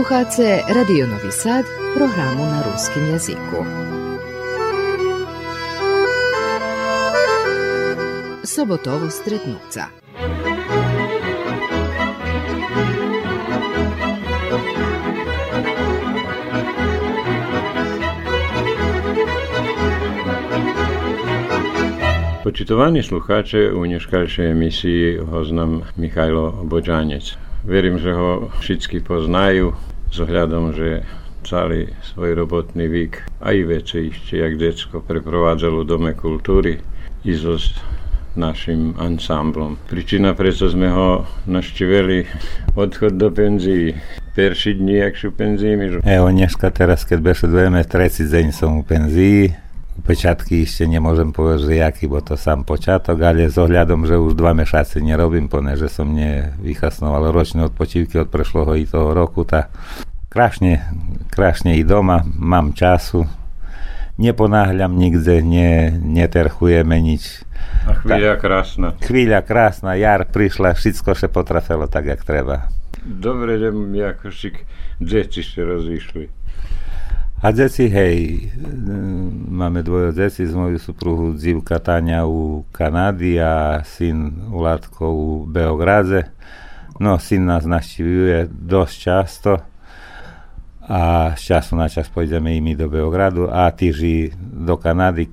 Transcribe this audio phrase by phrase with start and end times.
[0.00, 1.64] Slušate Radio Novi Sad,
[1.96, 3.64] programu na ruskim jeziku.
[8.44, 9.84] Sobotovo stretnuca.
[22.44, 27.36] Počitovaní sluchače, u dneškajšej emisiji ho znam Mihajlo Bođanec.
[27.64, 29.76] Verím, že ho všetci poznajú,
[30.10, 31.06] s ohľadom, že
[31.46, 36.82] celý svoj robotný vík aj veci ešte, jak decko, preprovádzalo Dome kultúry
[37.24, 37.56] i so
[38.38, 39.78] našim ansámblom.
[39.90, 42.26] Príčina, prečo sme ho naštívili
[42.78, 43.94] odchod do penzii.
[44.30, 45.98] Perší dní, jak sú penzími.
[46.06, 49.50] Evo, dneska teraz, keď bešedujeme, tretí deň som u penzii,
[50.00, 54.32] Pečiatky ešte nemôžem povedať, že jaký, bo to sám počiatok, ale s ohľadom, že už
[54.32, 59.68] dva mešace nerobím, pone, že som nevychasnoval ročné odpočívky od prešloho i toho roku, tak
[60.32, 60.88] krásne,
[61.28, 63.28] krásne i doma, mám času,
[64.16, 67.44] neponáhľam nikde, ne, neterchujeme nič.
[67.84, 68.88] A chvíľa krásna.
[69.00, 72.72] Chvíľa krásna, jar prišla, všetko sa potrafilo tak, jak treba.
[73.00, 74.52] Dobre, že ako si
[75.00, 76.39] deti ste rozišli.
[77.40, 78.52] A deci, hej,
[79.48, 86.28] máme dvoje deci z moju supruhu Dzivka Tania u Kanady a syn Ulatko u Beogradze.
[87.00, 89.56] No, syn nás naštívuje dosť často
[90.84, 95.32] a z času na čas pôjdeme i my do Beogradu a tyži do Kanady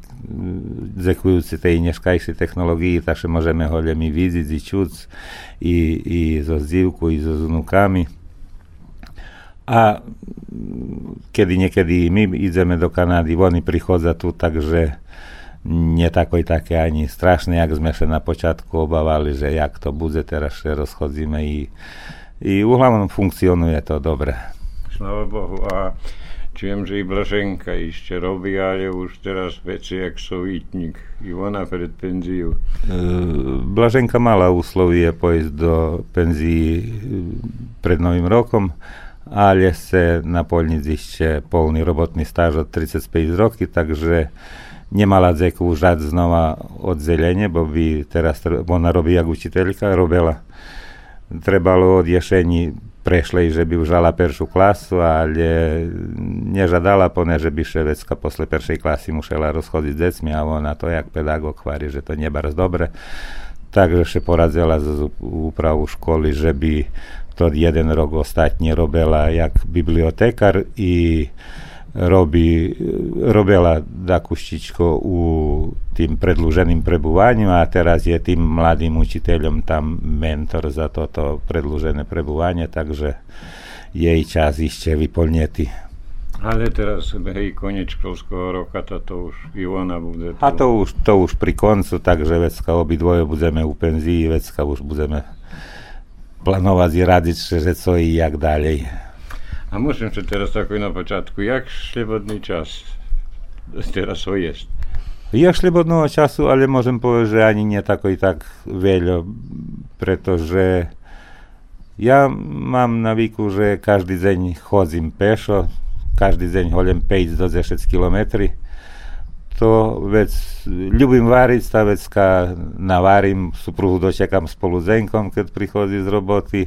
[0.96, 4.90] zekujúci tej dneškajšej technológii, takže môžeme ho mi vidieť i čuť
[5.60, 5.76] i,
[6.08, 8.08] i zo Dzivku, i so znukami.
[9.68, 10.00] A
[11.36, 14.96] kedy niekedy my ideme do Kanady, oni prichádza tu, takže
[15.68, 20.24] nie takoj také ani strašné, jak sme sa na počiatku obávali, že jak to bude,
[20.24, 21.68] teraz sa rozchodzíme i,
[22.40, 24.40] i u hlavnom funkcionuje to dobre.
[24.96, 25.60] Slava Bohu.
[25.68, 25.92] A
[26.56, 30.98] čujem, že i Blaženka ešte robí, ale už teraz veci jak sovítnik.
[31.20, 32.56] I ona pred penziu.
[33.68, 36.82] Blaženka mala úslovie pojsť do penzii
[37.84, 38.72] pred novým rokom,
[40.24, 44.32] na polnici ešte polný robotný stáž od 35 roky, takže
[44.92, 50.44] nemala dzeku žať znova odzelenie, bo by teraz, ona robí jak učiteľka, robila.
[51.28, 52.72] Trebalo od ješení
[53.08, 55.88] prešlej, že by užala peršu klasu, ale
[56.52, 60.92] nežadala pone, že by ševecka posle peršej klasy musela rozchodiť s decmi a ona to
[60.92, 62.92] jak pedagog chvári, že to nebarz dobre.
[63.72, 66.88] Takže še poradzela z úpravu školy, že by
[67.38, 71.30] to jeden rok ostatnje robila jak bibliotekar i
[71.94, 72.74] robi,
[73.14, 75.20] robila Dakuščičko u
[75.98, 82.70] tým predlúženým prebúvaniu a teraz je tým mladým učiteľom tam mentor za toto predlúžené prebúvanie,
[82.70, 83.18] takže
[83.98, 85.88] jej čas ešte vyplnetý.
[86.38, 90.38] Ale teraz, hej, koniec školského roka, to, to už Ivona bude...
[90.38, 90.42] Tu.
[90.46, 94.86] A to už, to už pri koncu, takže vecka obidvoje budeme u penzii, vecka už
[94.86, 95.26] budeme
[96.44, 98.86] plánovať i radiť, že co i jak ďalej.
[99.68, 102.88] A musím sa teraz tako na počiatku, jak slobodný čas
[103.92, 104.72] teraz jest?
[105.36, 109.28] Je slobodného času, ale môžem povedať, že ani nie tako i tak veľa,
[110.00, 110.88] pretože
[112.00, 115.68] ja mám na výku, že každý deň chodzím pešo,
[116.16, 118.56] každý deň holem 5 do 10 kilometri
[119.58, 120.30] to vec,
[120.70, 126.62] ľubím váriť, tá vecka navarím, supruhu dočekám spolu s Zenkom, keď prichodí z roboty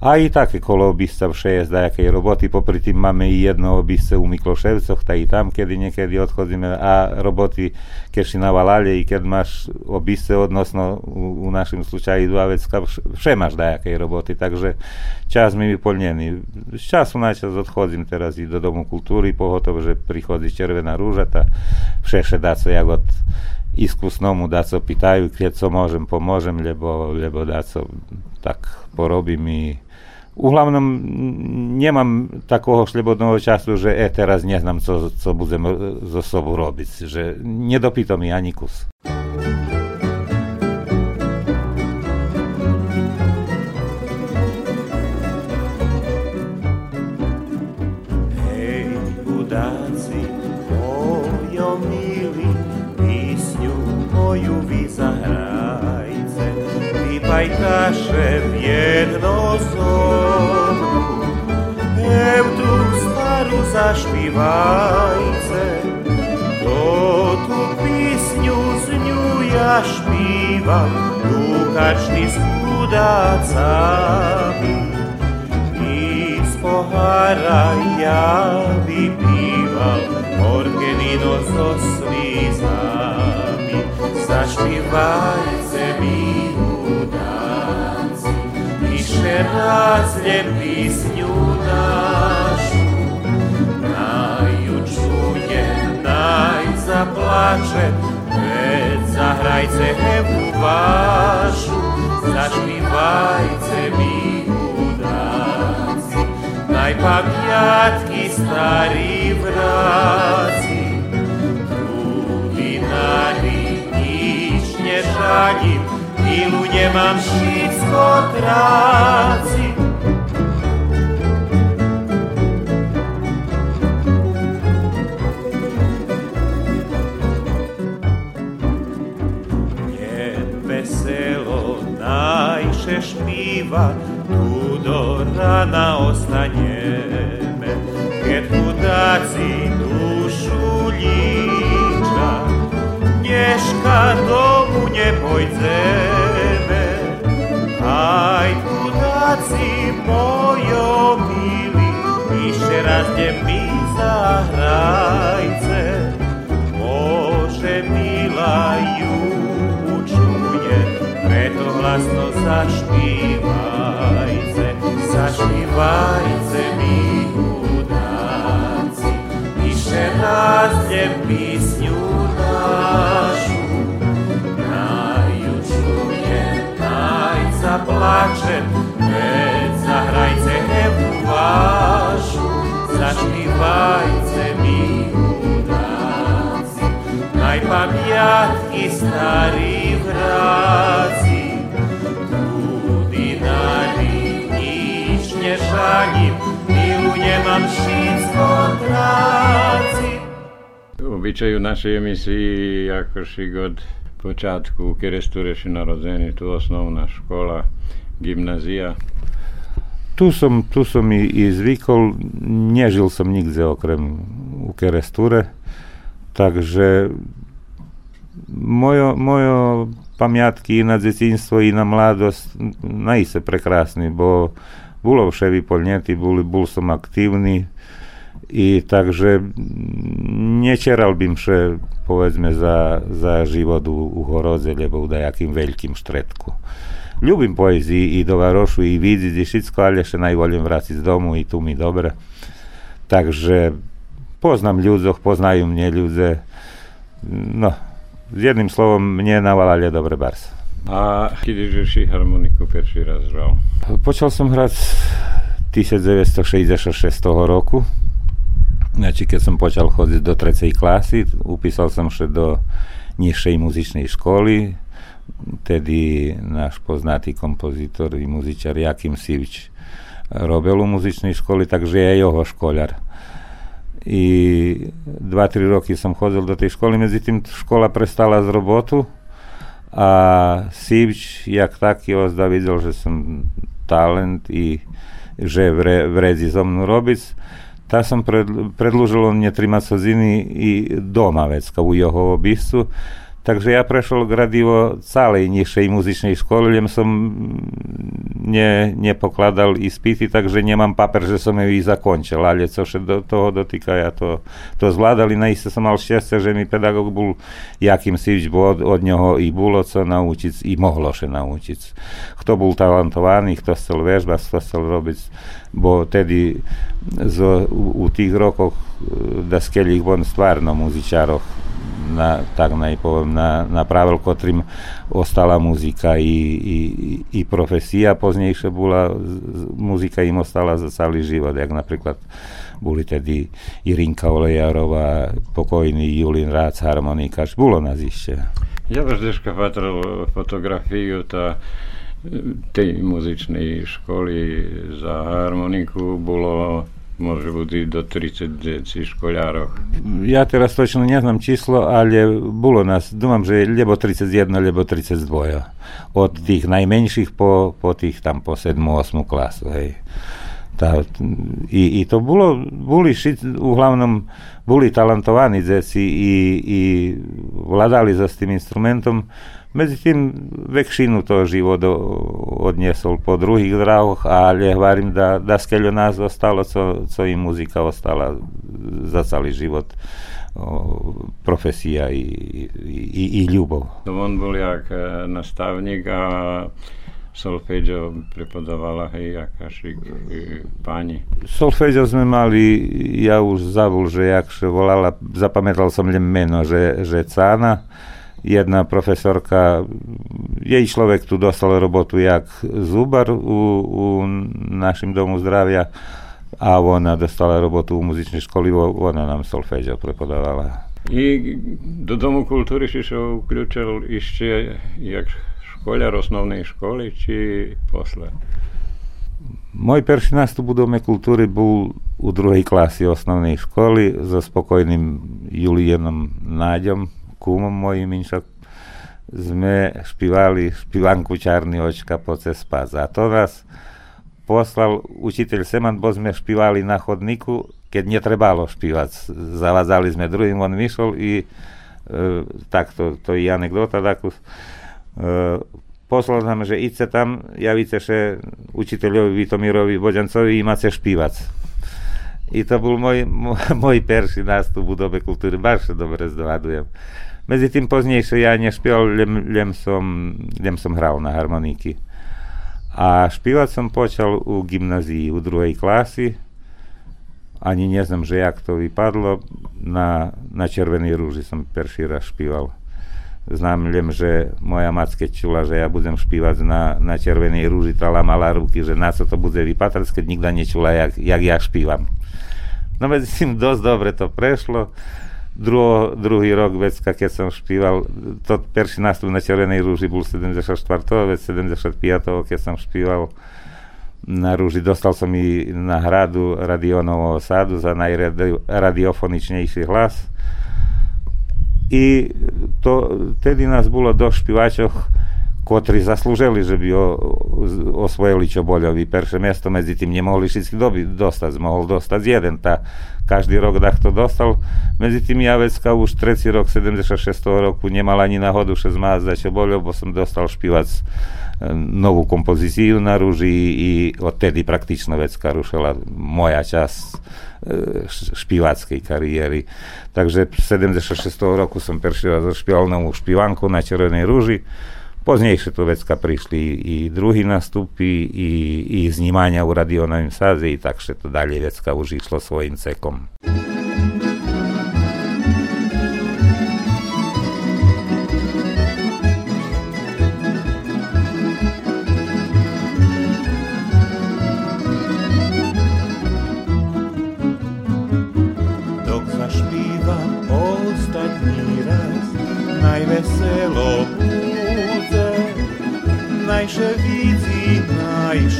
[0.00, 4.16] a i také kolo obisca vše je dajakej roboty, popri tým máme i jedno obisce
[4.16, 7.76] u Mikloševcoch, tak i tam kedy niekedy odchodíme a roboty,
[8.08, 12.80] keď si navalali, i keď máš obisce odnosno u, u slučaju dva vecka,
[13.12, 14.80] vše máš dajakej roboty, takže
[15.28, 16.48] čas mi vyplnený.
[16.80, 21.28] Z času na čas odchodzím teraz i do Domu kultúry, pohotov, že prichodí Červená rúža,
[21.28, 21.44] ta
[22.08, 23.04] še dá co jak od
[23.76, 27.86] iskusnomu da co pýtajú, keď co môžem, pomôžem, lebo, lebo da co
[28.40, 28.64] tak
[28.96, 29.62] porobím i
[30.34, 30.84] u hlavnom
[31.78, 35.66] nemám takého slobodného času, že e, teraz neznám, co, co budem
[36.06, 36.88] so sobou robiť.
[37.04, 38.86] Že nedopýto mi ani kus.
[57.60, 59.60] Vypajtaše v jedno
[62.00, 62.72] hev tú
[63.04, 65.84] starú zašpívajte,
[66.64, 66.80] to
[67.44, 70.88] tú písňu z ňu ja špívam,
[71.28, 73.52] tu každý s chudácami.
[75.76, 80.00] I s pohara ja vypíval,
[80.40, 83.84] horké víno so slízami.
[84.24, 86.49] Zašpívajte mi
[89.44, 91.34] raz len písňu
[91.66, 92.84] našu.
[93.84, 95.64] Najučuje,
[96.02, 97.86] naj zaplače,
[98.30, 101.80] veď zahrajte hebu vašu,
[102.32, 104.20] zašpívajte mi
[106.90, 110.98] Aj pamiatky starí vraci,
[111.70, 115.99] trudy nary nič nežaním,
[116.30, 119.62] i u njemam wszystko traci.
[130.00, 133.92] Je veselo najše špiva,
[134.28, 137.74] tu do rana ostanjeme,
[138.26, 142.32] jer kudaci dušu liča,
[143.22, 146.86] nješka do nepojdzeme.
[147.84, 151.90] Aj chudáci mojo milí,
[152.48, 153.08] ešte raz
[153.44, 153.68] mi
[153.98, 155.82] zahrajce,
[156.78, 159.16] Bože milá ju
[160.00, 160.78] učuje,
[161.28, 163.90] preto hlasno zašpívaj
[165.12, 169.06] zaśpiewajcie mi udacy
[169.66, 171.69] Jeszcze raz tę pieśniu naszą
[178.00, 178.62] zaplacze
[179.00, 182.48] Lecz zagrajcie hebu waszą
[182.98, 185.04] Zaśpiewajcie mi
[185.58, 186.84] udacy
[187.34, 191.40] Najpamiatki stary wracy
[195.40, 196.34] nežaním,
[196.68, 198.44] milu nemám všetko
[198.84, 200.10] tráci.
[201.00, 203.76] Obyčaju našej emisii Jakošik od
[204.20, 207.64] počátku, kedy ste narodzení, tu osnovná škola,
[208.20, 208.94] gymnázia.
[210.14, 212.12] Tu som, tu som i, i zvykol,
[212.76, 214.20] nežil som nikde okrem
[214.68, 215.48] u Keresture,
[216.36, 217.08] takže
[218.52, 219.88] mojo, mojo
[220.20, 224.52] pamiatky i na dzetinstvo i na mladosť naise prekrásny, bo
[225.00, 227.64] bolo všeli podnety, bol, bol som aktívny
[228.52, 229.40] i takže
[230.60, 236.52] nečeral bym še povedzme za, za život u, u horodze, lebo u dajakým veľkým štretku.
[237.20, 241.36] Ľubím poezii i do Varošu i vidieť i všetko, ale ešte najvolím vrátiť z domu
[241.36, 242.16] i tu mi dobre.
[243.12, 243.76] Takže
[244.40, 246.40] poznám ľudzoch, poznajú mne ľudze.
[247.28, 247.76] No,
[248.32, 250.48] s jedným slovom, mne navalali dobre bars.
[250.88, 253.60] A kedy si harmoniku prvý raz hral?
[254.00, 254.72] Počal som hrať
[255.76, 256.88] 1966
[257.28, 257.84] roku.
[258.96, 262.64] Znači, keď som počal chodiť do trecej klasy, upísal som sa do
[263.20, 264.72] nižšej muzičnej školy.
[265.64, 269.70] Tedy náš poznatý kompozitor i muzičar Jakim Sivič
[270.30, 272.94] robil u muzičnej školy, takže je jeho škoľar.
[274.06, 274.24] I
[275.04, 279.04] 2-3 roky som chodil do tej školy, medzi tým škola prestala z robotu
[279.90, 280.08] a
[280.70, 283.44] Sivč, jak taký ozda videl, že som
[283.90, 284.80] talent i
[285.40, 287.20] že vre, vredi so mnou robiť,
[287.88, 288.44] tak som pred,
[288.76, 289.66] predlúžil on mne tri
[290.52, 290.70] i
[291.00, 292.92] doma vecka u jeho obistu
[293.50, 297.34] Takže ja prešiel gradivo celej nižšej muzičnej školy, len som
[298.38, 303.26] ne, nepokladal ispity, takže nemám paper, že som ju i zakončil, ale co sa do
[303.26, 304.38] toho dotýka, ja to,
[304.78, 305.34] to zvládali.
[305.34, 307.34] Naiste som mal šťastie, že mi pedagóg bol
[307.82, 311.80] jakým si bo od, od neho i bolo co naučiť, i mohlo sa naučiť.
[312.38, 315.18] Kto bol talentovaný, kto chcel vežbať, kto chcel robiť,
[315.74, 316.62] bo tedy
[317.18, 318.78] z, u, u tých rokoch
[319.42, 321.59] daskeli von stvárno muzičároch
[322.14, 324.66] na, tak najpoviem, na, na pravel, ktorým
[325.10, 326.76] ostala muzika i, i,
[327.30, 329.10] i profesia poznejšie bola,
[329.74, 332.18] muzika im ostala za celý život, jak napríklad
[332.80, 333.48] boli tedy
[333.84, 338.40] Irinka Olejarová, pokojný Julin Rác, harmonikač, bolo nás ešte.
[338.90, 341.60] Ja dneska patril fotografiu tá
[342.76, 344.38] tej muzičnej školy
[345.00, 346.84] za harmoniku bolo
[347.20, 349.66] može biti do 30 djeci školjarov.
[350.24, 355.60] Ja teraz točno ne znam číslo, ali bilo nas, dumam, že ljebo 31, ljebo 32.
[356.14, 359.68] Od tih najmenjších po, po tih tam po 7, 8 klasu.
[359.68, 359.94] Hej.
[360.76, 361.02] Ta,
[361.70, 364.28] i, i, to bilo, boli šit, uglavnom,
[364.66, 367.14] boli talentovani djeci i, i
[367.66, 369.24] vladali za s tim instrumentom,
[369.72, 370.34] Međutim,
[370.66, 371.78] väčšinu toho život
[372.66, 377.82] odniesol po druhých drahoch, ale hovorím, da, da skeľo nás ostalo, co, co i muzika
[377.82, 378.34] ostala
[379.06, 379.94] za celý život
[381.44, 382.26] profesija i,
[383.14, 383.86] i, i ljubav.
[384.10, 384.90] On bol jak
[385.26, 386.66] nastavnik, a
[387.32, 389.96] solfeđo prepodavala hej, jakašik
[390.82, 391.22] pani.
[391.46, 392.90] Solfeđo sme mali,
[393.22, 397.86] ja už zabul, že jak še volala, zapamätal som len meno, že, že Cána,
[398.42, 399.84] jedna profesorka,
[400.64, 404.04] jej človek tu dostal robotu jak zubar u, u
[404.70, 405.90] našim domu zdravia,
[406.58, 410.90] a ona dostala robotu u muzičnej školy, ona nám solfeđo prepodávala.
[411.08, 415.32] I do Domu kultúry si sa uključil ešte jak
[415.64, 417.34] školjár osnovnej školy, či
[417.88, 418.28] posle?
[419.72, 426.36] Môj prvý nástup u Dome kultúry bol u druhej klasy osnovnej školy so spokojným Julienom
[426.44, 427.08] Náďom,
[427.40, 428.44] kúmom mojim, inšak
[429.30, 432.92] sme špívali špívanku Čarný očka po cez pás.
[432.98, 433.64] A to nás
[434.44, 439.30] poslal učiteľ Seman, bo sme špívali na chodníku, keď netrebalo špívať.
[439.58, 441.44] Zavadzali sme druhým, on vyšol i e,
[442.66, 444.34] takto, to je anekdota takú.
[444.34, 444.38] E,
[446.10, 448.42] poslal nám, že idte tam, javíte še
[448.74, 451.62] učiteľovi Vitomirovi Boďancovi i máte špívať.
[452.50, 453.22] I to bol môj,
[453.86, 456.90] môj perší nástup v dobe kultúry, baš dobre zdohadujem.
[457.50, 461.98] Medzi tým poznejšie ja nešpieval, len, len, som, len som hral na harmoníky.
[462.94, 466.38] A špívať som počal u gymnázii, u druhej klasy.
[467.58, 469.42] Ani neznam, že jak to vypadlo.
[469.82, 472.70] Na, na Červenej rúži som perší raz špíval.
[473.50, 478.14] Znam len, že moja macka čula, že ja budem špívať na, na Červenej rúži, tá
[478.22, 482.06] mala ruky, že na co to bude vypatrať, keď nikto nečula, jak, jak ja špívam.
[483.02, 484.94] No medzi tým dosť dobre to prešlo
[485.54, 488.06] druho, druhý rok vecka, keď som špíval,
[488.46, 490.62] to perší nástup na Červenej rúži bol 74.
[491.26, 492.46] vec 75.
[492.46, 493.28] keď som špíval
[494.26, 500.28] na rúži, dostal som i na hradu radionového sádu za najradiofoničnejší hlas.
[501.90, 502.30] I
[502.84, 505.19] to, tedy nás bolo do špívačoch
[505.64, 507.04] ktorí zaslúžili, že by o,
[508.08, 512.82] osvojili čo boľový perše miesto, medzi tým nemohli všetci doby, dostať, mohol dostať jeden, tá
[513.30, 514.58] každý rok to dostal,
[514.98, 517.30] medzi tým Javecka už tretí rok 76.
[517.46, 520.98] roku nemal ani náhodu še zmázať čo boľo, bo som dostal špívať e,
[521.78, 527.16] novú kompozíciu na rúži i odtedy praktično vecka rušila moja časť e,
[528.34, 529.62] špívackej kariéry.
[530.10, 531.30] Takže 76.
[531.54, 534.58] roku som prvý raz zašpieval novú špívanku na Červenej rúži
[535.20, 538.50] Poznejšie to vecka prišli i druhý nastupy, i,
[539.04, 542.80] i znímania u radionovým sáze, i takže to ďalej vecka už išlo svojim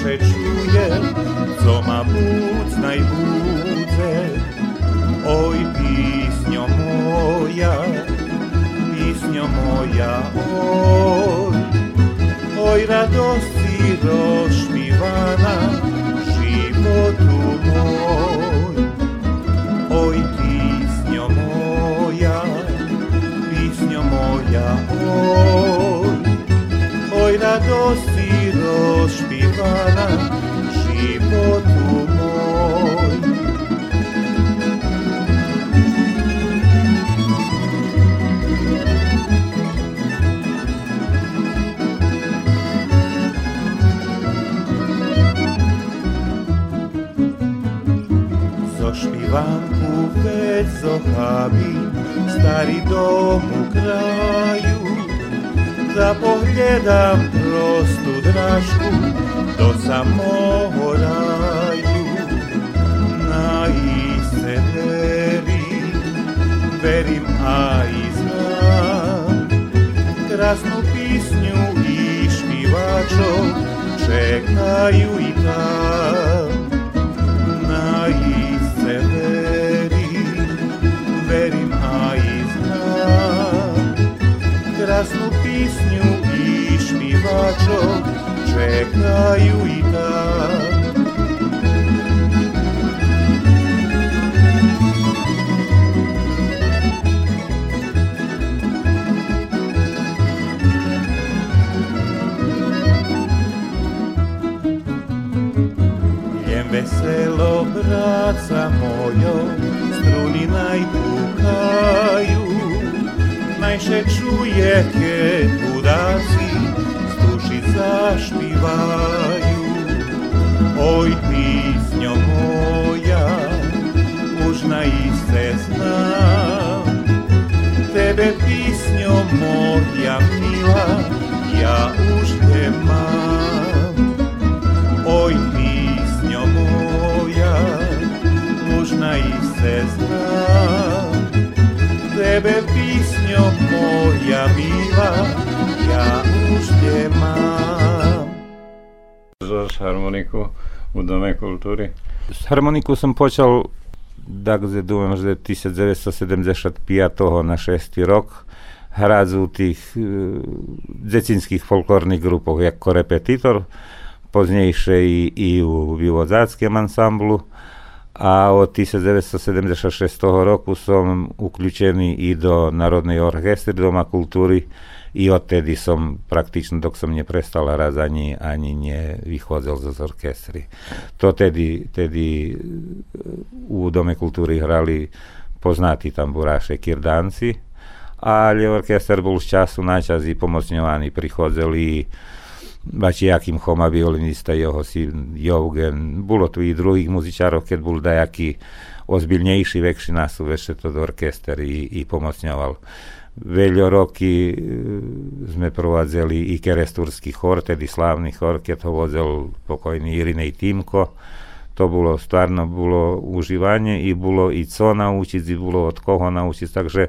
[0.04, 0.88] najsze czuje,
[1.64, 4.28] co ma budz najbudzę.
[5.26, 7.76] Oj, pisnio moja,
[8.94, 10.22] pisnio moja,
[10.62, 11.56] oj,
[12.64, 14.39] oj, radości rozśpiewana,
[50.22, 51.76] veď zochaví,
[52.28, 54.80] starý domu kraju,
[55.96, 58.90] zapohľadám prostú drážku
[59.58, 62.04] do samého ráju.
[63.30, 65.92] Na iste verím,
[66.80, 69.34] verím aj znám
[70.40, 73.44] krásnu písňu i špívačov
[74.08, 76.59] čekajú i tam.
[85.10, 86.02] radosnu pisnju
[86.74, 88.02] išmivačom
[88.54, 90.69] čekaju i tak.
[152.50, 153.70] harmoniku som počal
[154.26, 156.82] takže dúfam, že 1975.
[157.46, 158.02] na 6.
[158.04, 158.46] rok
[158.90, 160.02] hrať u tých e,
[160.90, 163.56] decinských folklórnych grupoch ako repetitor,
[164.34, 167.42] poznejšie i, u vývodzáckom ansamblu
[168.18, 169.86] a od 1976.
[170.26, 174.66] roku som uključený i do Narodnej orchestry Doma kultúry
[175.14, 180.62] i odtedy som praktično dok som neprestal raz ani, ani nevychádzal z orkestry.
[181.18, 182.54] To tedy, tedy
[183.66, 185.10] u Dome kultúry hrali
[185.58, 187.50] poznatí tamburáše Kirdanci,
[188.22, 192.06] ali orkestar bol z času na čas i pomocňovaný, prichodzeli
[192.80, 196.24] bači jakým choma violinista jeho syn Jovgen.
[196.24, 198.56] Bolo tu i druhých muzičárov, keď bol dajaký
[199.10, 202.78] ozbiljnejší, vekší nasú, ešte to do orkester i, i pomocňoval
[203.38, 204.54] veľa roky e,
[205.46, 209.28] sme provádzali i keresturský chor, tedy slávny chor, keď ho vozil
[209.70, 211.14] pokojný Irinej Týmko.
[211.78, 216.68] To bolo stvarno bolo užívanie i bolo i co naučiť, i bolo od koho naučiť,
[216.68, 217.02] takže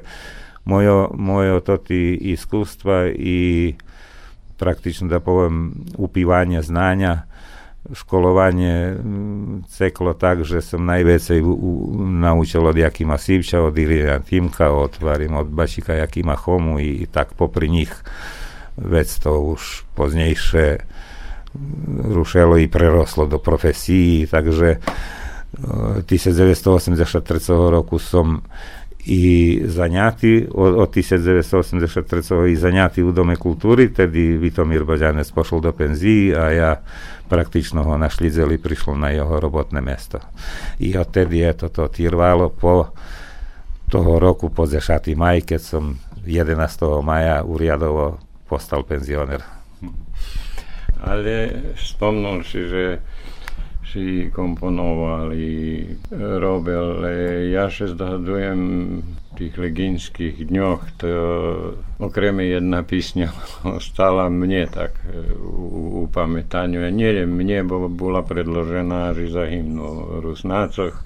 [0.64, 3.74] mojo, mojo to tí iskustva i
[4.56, 7.26] praktično da poviem upívanie znania
[7.90, 8.94] školovanie
[9.66, 11.42] ceklo tak, že som najviacej
[12.22, 17.06] naučil od Jakima Sivča, od Irina Timka, od, varím, od Bašika Jakima Chomu i, i
[17.10, 17.90] tak popri nich
[18.78, 20.78] vec to už poznejšie
[22.08, 24.80] rušelo i preroslo do profesí, takže
[26.08, 27.20] 1983
[27.68, 28.40] roku som
[29.02, 35.72] i zaňatý, od, od 1983 i zaňatý u Dome kultúry, tedy Vitomír Boďanec pošol do
[35.74, 36.70] penzí a ja
[37.32, 40.20] praktično ho našlidzeli, prišlo na jeho robotné mesto.
[40.76, 42.92] I odtedy je toto trvalo po
[43.88, 44.84] toho roku po 10.
[45.16, 45.96] maj, keď som
[46.28, 46.60] 11.
[47.00, 49.40] maja uriadovo postal penzioner.
[51.00, 53.00] Ale spomnul si, že
[54.32, 55.48] komponovali,
[56.40, 57.04] robil.
[57.52, 58.60] Ja še zdadujem
[59.04, 61.08] v tých legínskych dňoch, to
[62.00, 63.32] okrem jedna písňa
[63.78, 64.96] ostala mne tak
[65.40, 66.84] u, u pamätaniu.
[66.92, 70.96] Nie mne bo, bola predložená, že za hymnu Rusnácoch.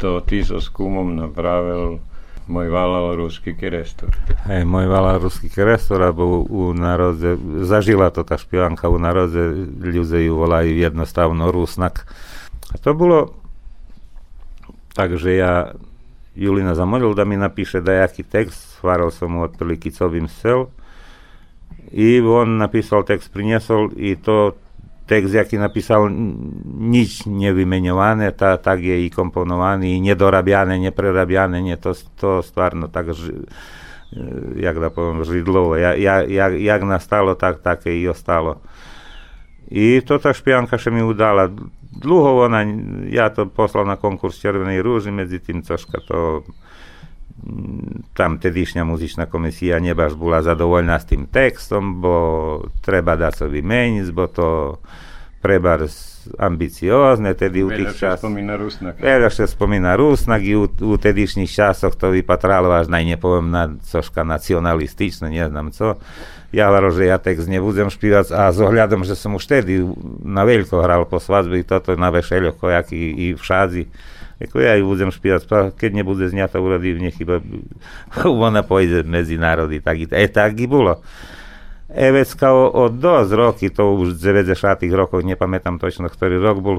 [0.00, 2.04] To ty so skúmom napravil
[2.46, 4.14] môj valal ruský kerestor.
[4.46, 7.34] Hej, môj valal ruský kerestor, alebo u národze,
[7.66, 12.06] zažila to tá špievanka u národze, ľudia ju volajú jednostavno Rusnak.
[12.70, 13.34] A to bolo
[14.94, 15.74] tak, že ja
[16.36, 20.68] Julina zamolil da mi napíše dajaký text, svaral som mu otprilike co bym chcel.
[21.92, 24.52] I on napísal text, priniesol i to
[25.06, 26.10] tekst, jaký napísal,
[26.66, 33.46] nič nevymenované, tá, tak je i komponovaný, nedorabiané, neprerabiané, nie, to, to stvarno tak, ži,
[34.58, 38.60] jak da poviem, židlovo, ja, ja, jak, jak nastalo, tak také i ostalo.
[39.66, 41.50] I to tá špianka še mi udala.
[41.96, 42.62] Dlho ona,
[43.10, 46.46] ja to poslal na konkurs Červenej rúži, medzi tým troška to
[48.16, 52.16] tam tedišňa muzičná komisia nebaž bola zadovoľná s tým textom, bo
[52.80, 54.48] treba dať sa vymeniť, bo to
[55.44, 55.84] prebar
[56.42, 58.18] ambiciózne, tedy u tých čas...
[58.18, 58.98] spomína Rusnak.
[58.98, 64.26] Veľa sa spomína Rusnak i u, u tedišných časoch to vypatralo až najnepoviem na cožka
[64.26, 66.02] nacionalističné, neznám co.
[66.50, 69.86] Ja hovoril, že ja text nebudem špívať a s ohľadom, že som už tedy
[70.24, 73.84] na veľko hral po svadbe toto na vešeľoch, kojaký i v šádzi
[74.36, 77.40] Ako ja ju budem špívať, keď nebude zňata urodivne chyba,
[78.28, 81.00] ona pôjde medzi národy, tak e, tak i bolo.
[81.88, 86.76] Evecka o, o dosť roky, to už v 90 rokoch, nepamätám točno, ktorý rok bol,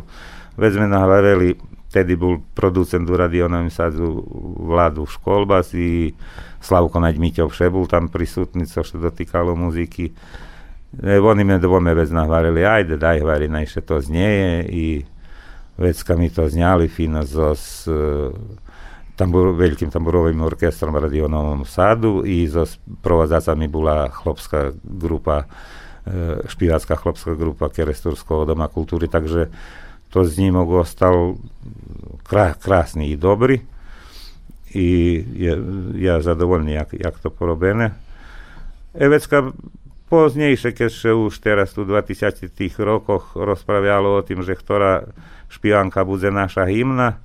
[0.60, 1.58] veď sme nahovorili,
[1.90, 4.06] tedy bol producent u radionovým sadzu
[4.62, 6.14] Vladu Školbas i
[6.62, 10.14] Slavko Naďmiťov vše bol tam prisutný, co sa dotýkalo muziky.
[10.94, 14.86] E, oni mi dvome vec nahovorili, ajde, daj, hovorí, najšie to znieje i
[15.78, 17.92] vecka mitoznjali fina zos e,
[19.16, 22.66] tambur, velikim tamburovim orkestrom radio u Novom Sadu i za
[23.02, 25.44] provazaca mi bila hlopska grupa
[26.06, 29.48] e, špivatska hlopska grupa Keresturskog doma kulturi, takže
[30.10, 31.36] to z njim ostal
[32.24, 33.60] kra, krasni i dobri
[34.74, 35.64] i je,
[35.96, 37.92] ja zadovoljni jak, jak to porobene.
[38.94, 39.52] Evecka
[40.10, 45.04] poznjejše, kjer še už teraz u 2000 tih rokoh rozpravljalo o tim, že ktora
[45.48, 47.20] špianka bude naša hymna,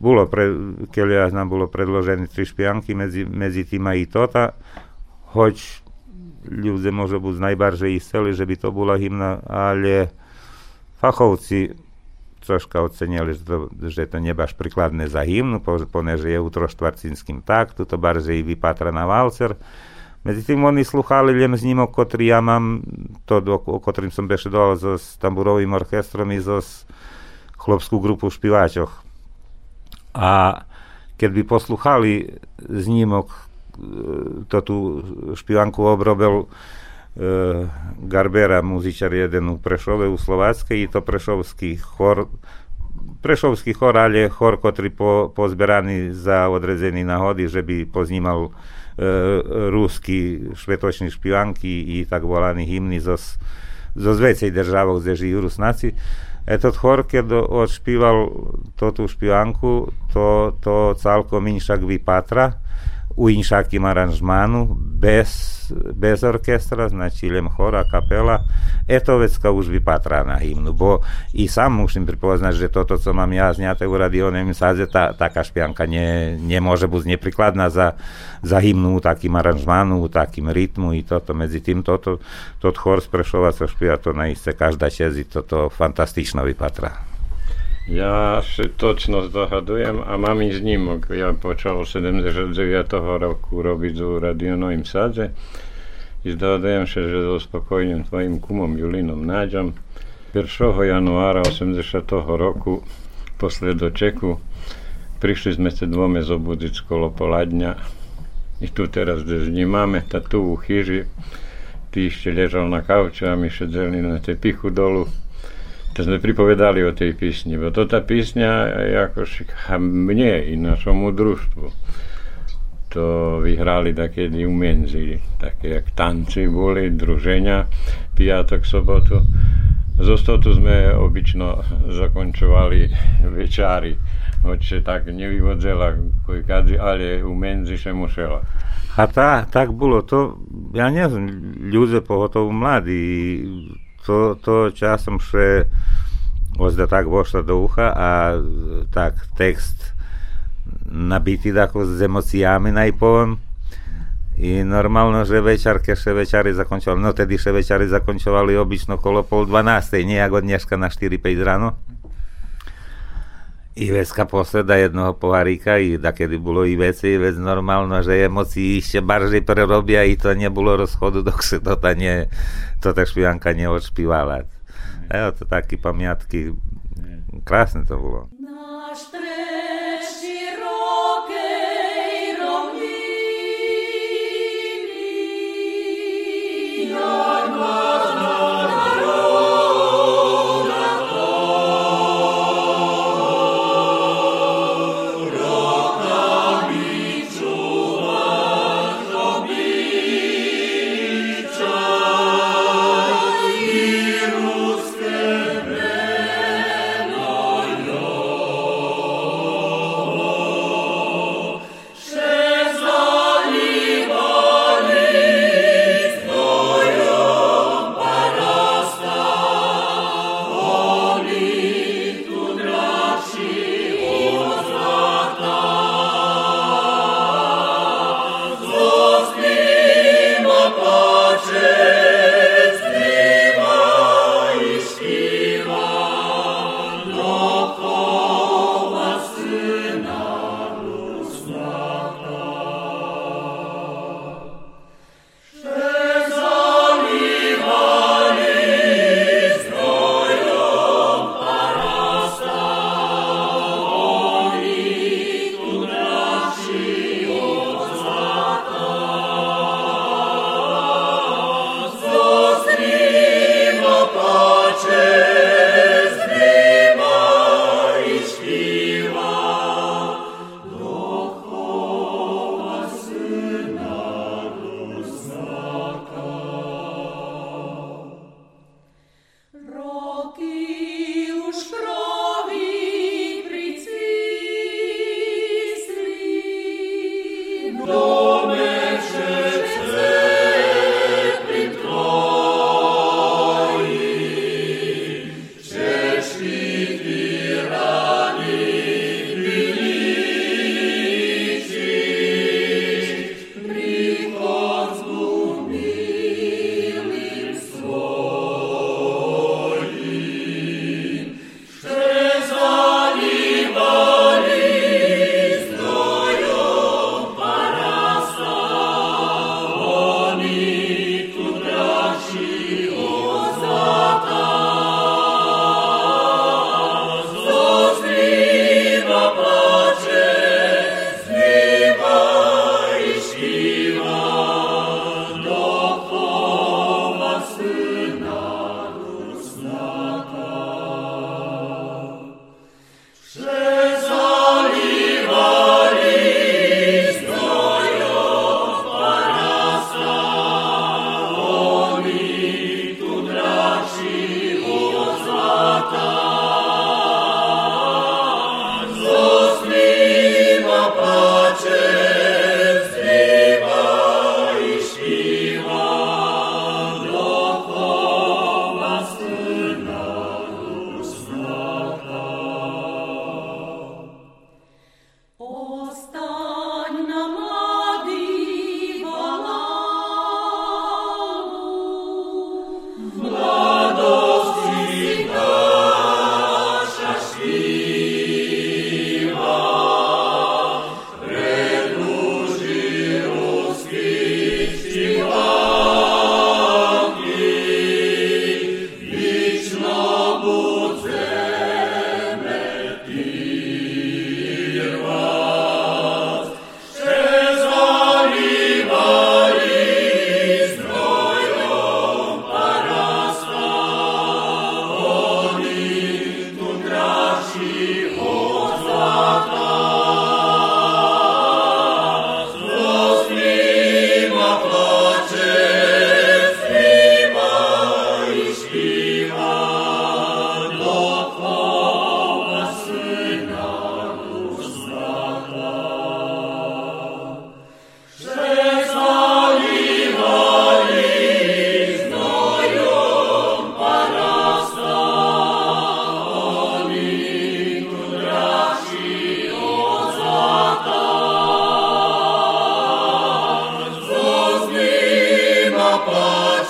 [0.00, 0.48] bolo pre,
[0.88, 4.44] keď nám bolo predložené tri špianky, medzi, medzi tým aj tota,
[5.36, 5.60] hoď
[6.48, 10.08] ľudia môže byť najbardziej chceli, že by to bola hymna, ale
[10.96, 11.76] fachovci
[12.40, 13.56] troška ocenili, že to,
[13.92, 19.04] že to nebaš prikladné za hymnu, poneže je utro štvarcinským tak, to bardziej vypatra na
[19.04, 19.60] valcer.
[20.20, 22.84] Medzi tým oni sluchali len znímok, ktorý ja mám,
[23.24, 26.60] to, o, ktorým som bešedoval so tamburovým orchestrom i so
[27.60, 29.04] chlopskú grupu špiváčoch.
[30.16, 30.64] A
[31.20, 33.38] keď by posluchali znímok, e,
[34.48, 34.76] to tu
[35.36, 37.66] špivanku obrobil e,
[38.08, 42.32] Garbera, muzičar jeden u Prešove u Slovackej, i to Prešovský chor,
[43.20, 48.56] Prešovský chor, ale chor, ktorý po, pozberaný za odrezený nahody, že by poznímal
[49.00, 49.08] E,
[49.70, 53.40] ruski švetočni špivanki i tak volani himni zos,
[53.96, 55.96] zo vecej državov, kde žijú Rusnaci.
[56.50, 58.16] Eto chor, keď odšpíval
[58.74, 62.58] tú špivanku, to, to celkom inšak vypatra
[63.16, 65.28] u inšakim aranžmanu, bez,
[65.94, 68.38] bez orkestra, znači len chora, kapela,
[68.88, 71.02] e to vec už vypatrá na hymnu, bo
[71.34, 75.42] i sam musím pripoznať, že toto, co mám ja zňaté u radionem sadze, tá, taká
[75.42, 77.98] špianka nie, nemôže byť neprikladná za,
[78.46, 82.22] za hymnu takým aranžmanu, takým rytmu i toto, medzi tým toto,
[82.62, 87.09] tot chor z Prešova, co špíva, to naiste každá čezi, toto fantastično vypatrá.
[87.88, 91.08] Ja si točno zdohadujem a mám i znímok.
[91.16, 92.52] Ja počal 79.
[93.20, 95.32] roku robiť u radionovým sadze
[96.20, 99.72] i zdohadujem sa, že so spokojným tvojim kumom Julinom Náďom
[100.36, 100.44] 1.
[100.84, 102.04] januára 80.
[102.36, 102.84] roku
[103.40, 104.36] posle do Čeku
[105.20, 107.72] prišli sme sa dvome zobudiť skolo poladňa
[108.60, 111.08] i tu teraz, kde znímame, tá tu u chyži,
[111.92, 115.08] ty ešte ležal na kauče a my šedzeli na tej pichu dolu
[115.90, 118.50] to sme pripovedali o tej písni, bo to tá písňa
[119.10, 119.26] ako
[119.78, 121.66] mne i našomu družstvu
[122.90, 127.70] to vyhrali také umenzi, také jak tanci boli, druženia,
[128.18, 129.22] piatok, sobotu.
[130.00, 132.90] Zo stotu sme obyčno zakončovali
[133.30, 133.94] večári,
[134.42, 135.94] hoď tak nevyvodzela
[136.26, 138.42] kojkadzi, ale umenzi sa musela.
[138.98, 140.42] A tá, tak bolo to,
[140.74, 143.46] ja neviem, ľudia pohotovo mladí,
[144.06, 145.64] to, to časom še
[146.58, 148.10] ozda tak vošla do ucha a
[148.90, 149.94] tak tekst
[150.90, 153.38] nabitý tako s emocijami najpovem.
[154.40, 159.44] I normalno, že večarke še večari zakončovali, no tedy še večari zakončovali obično kolo pol
[159.44, 161.76] dvanástej, nie ako dneska na 4-5 ráno.
[163.78, 169.46] Iveska posleda jednoho poháríka i da kedy bolo Ivec, Ivec normálno, že emoci ešte baržej
[169.46, 172.26] prerobia i to nebolo rozchodu, dok sa to ta, nie,
[172.82, 174.42] to ta špivanka neodšpívala.
[175.10, 176.50] Evo to také pamiatky,
[177.46, 178.20] krásne to bolo.
[178.42, 179.06] Náš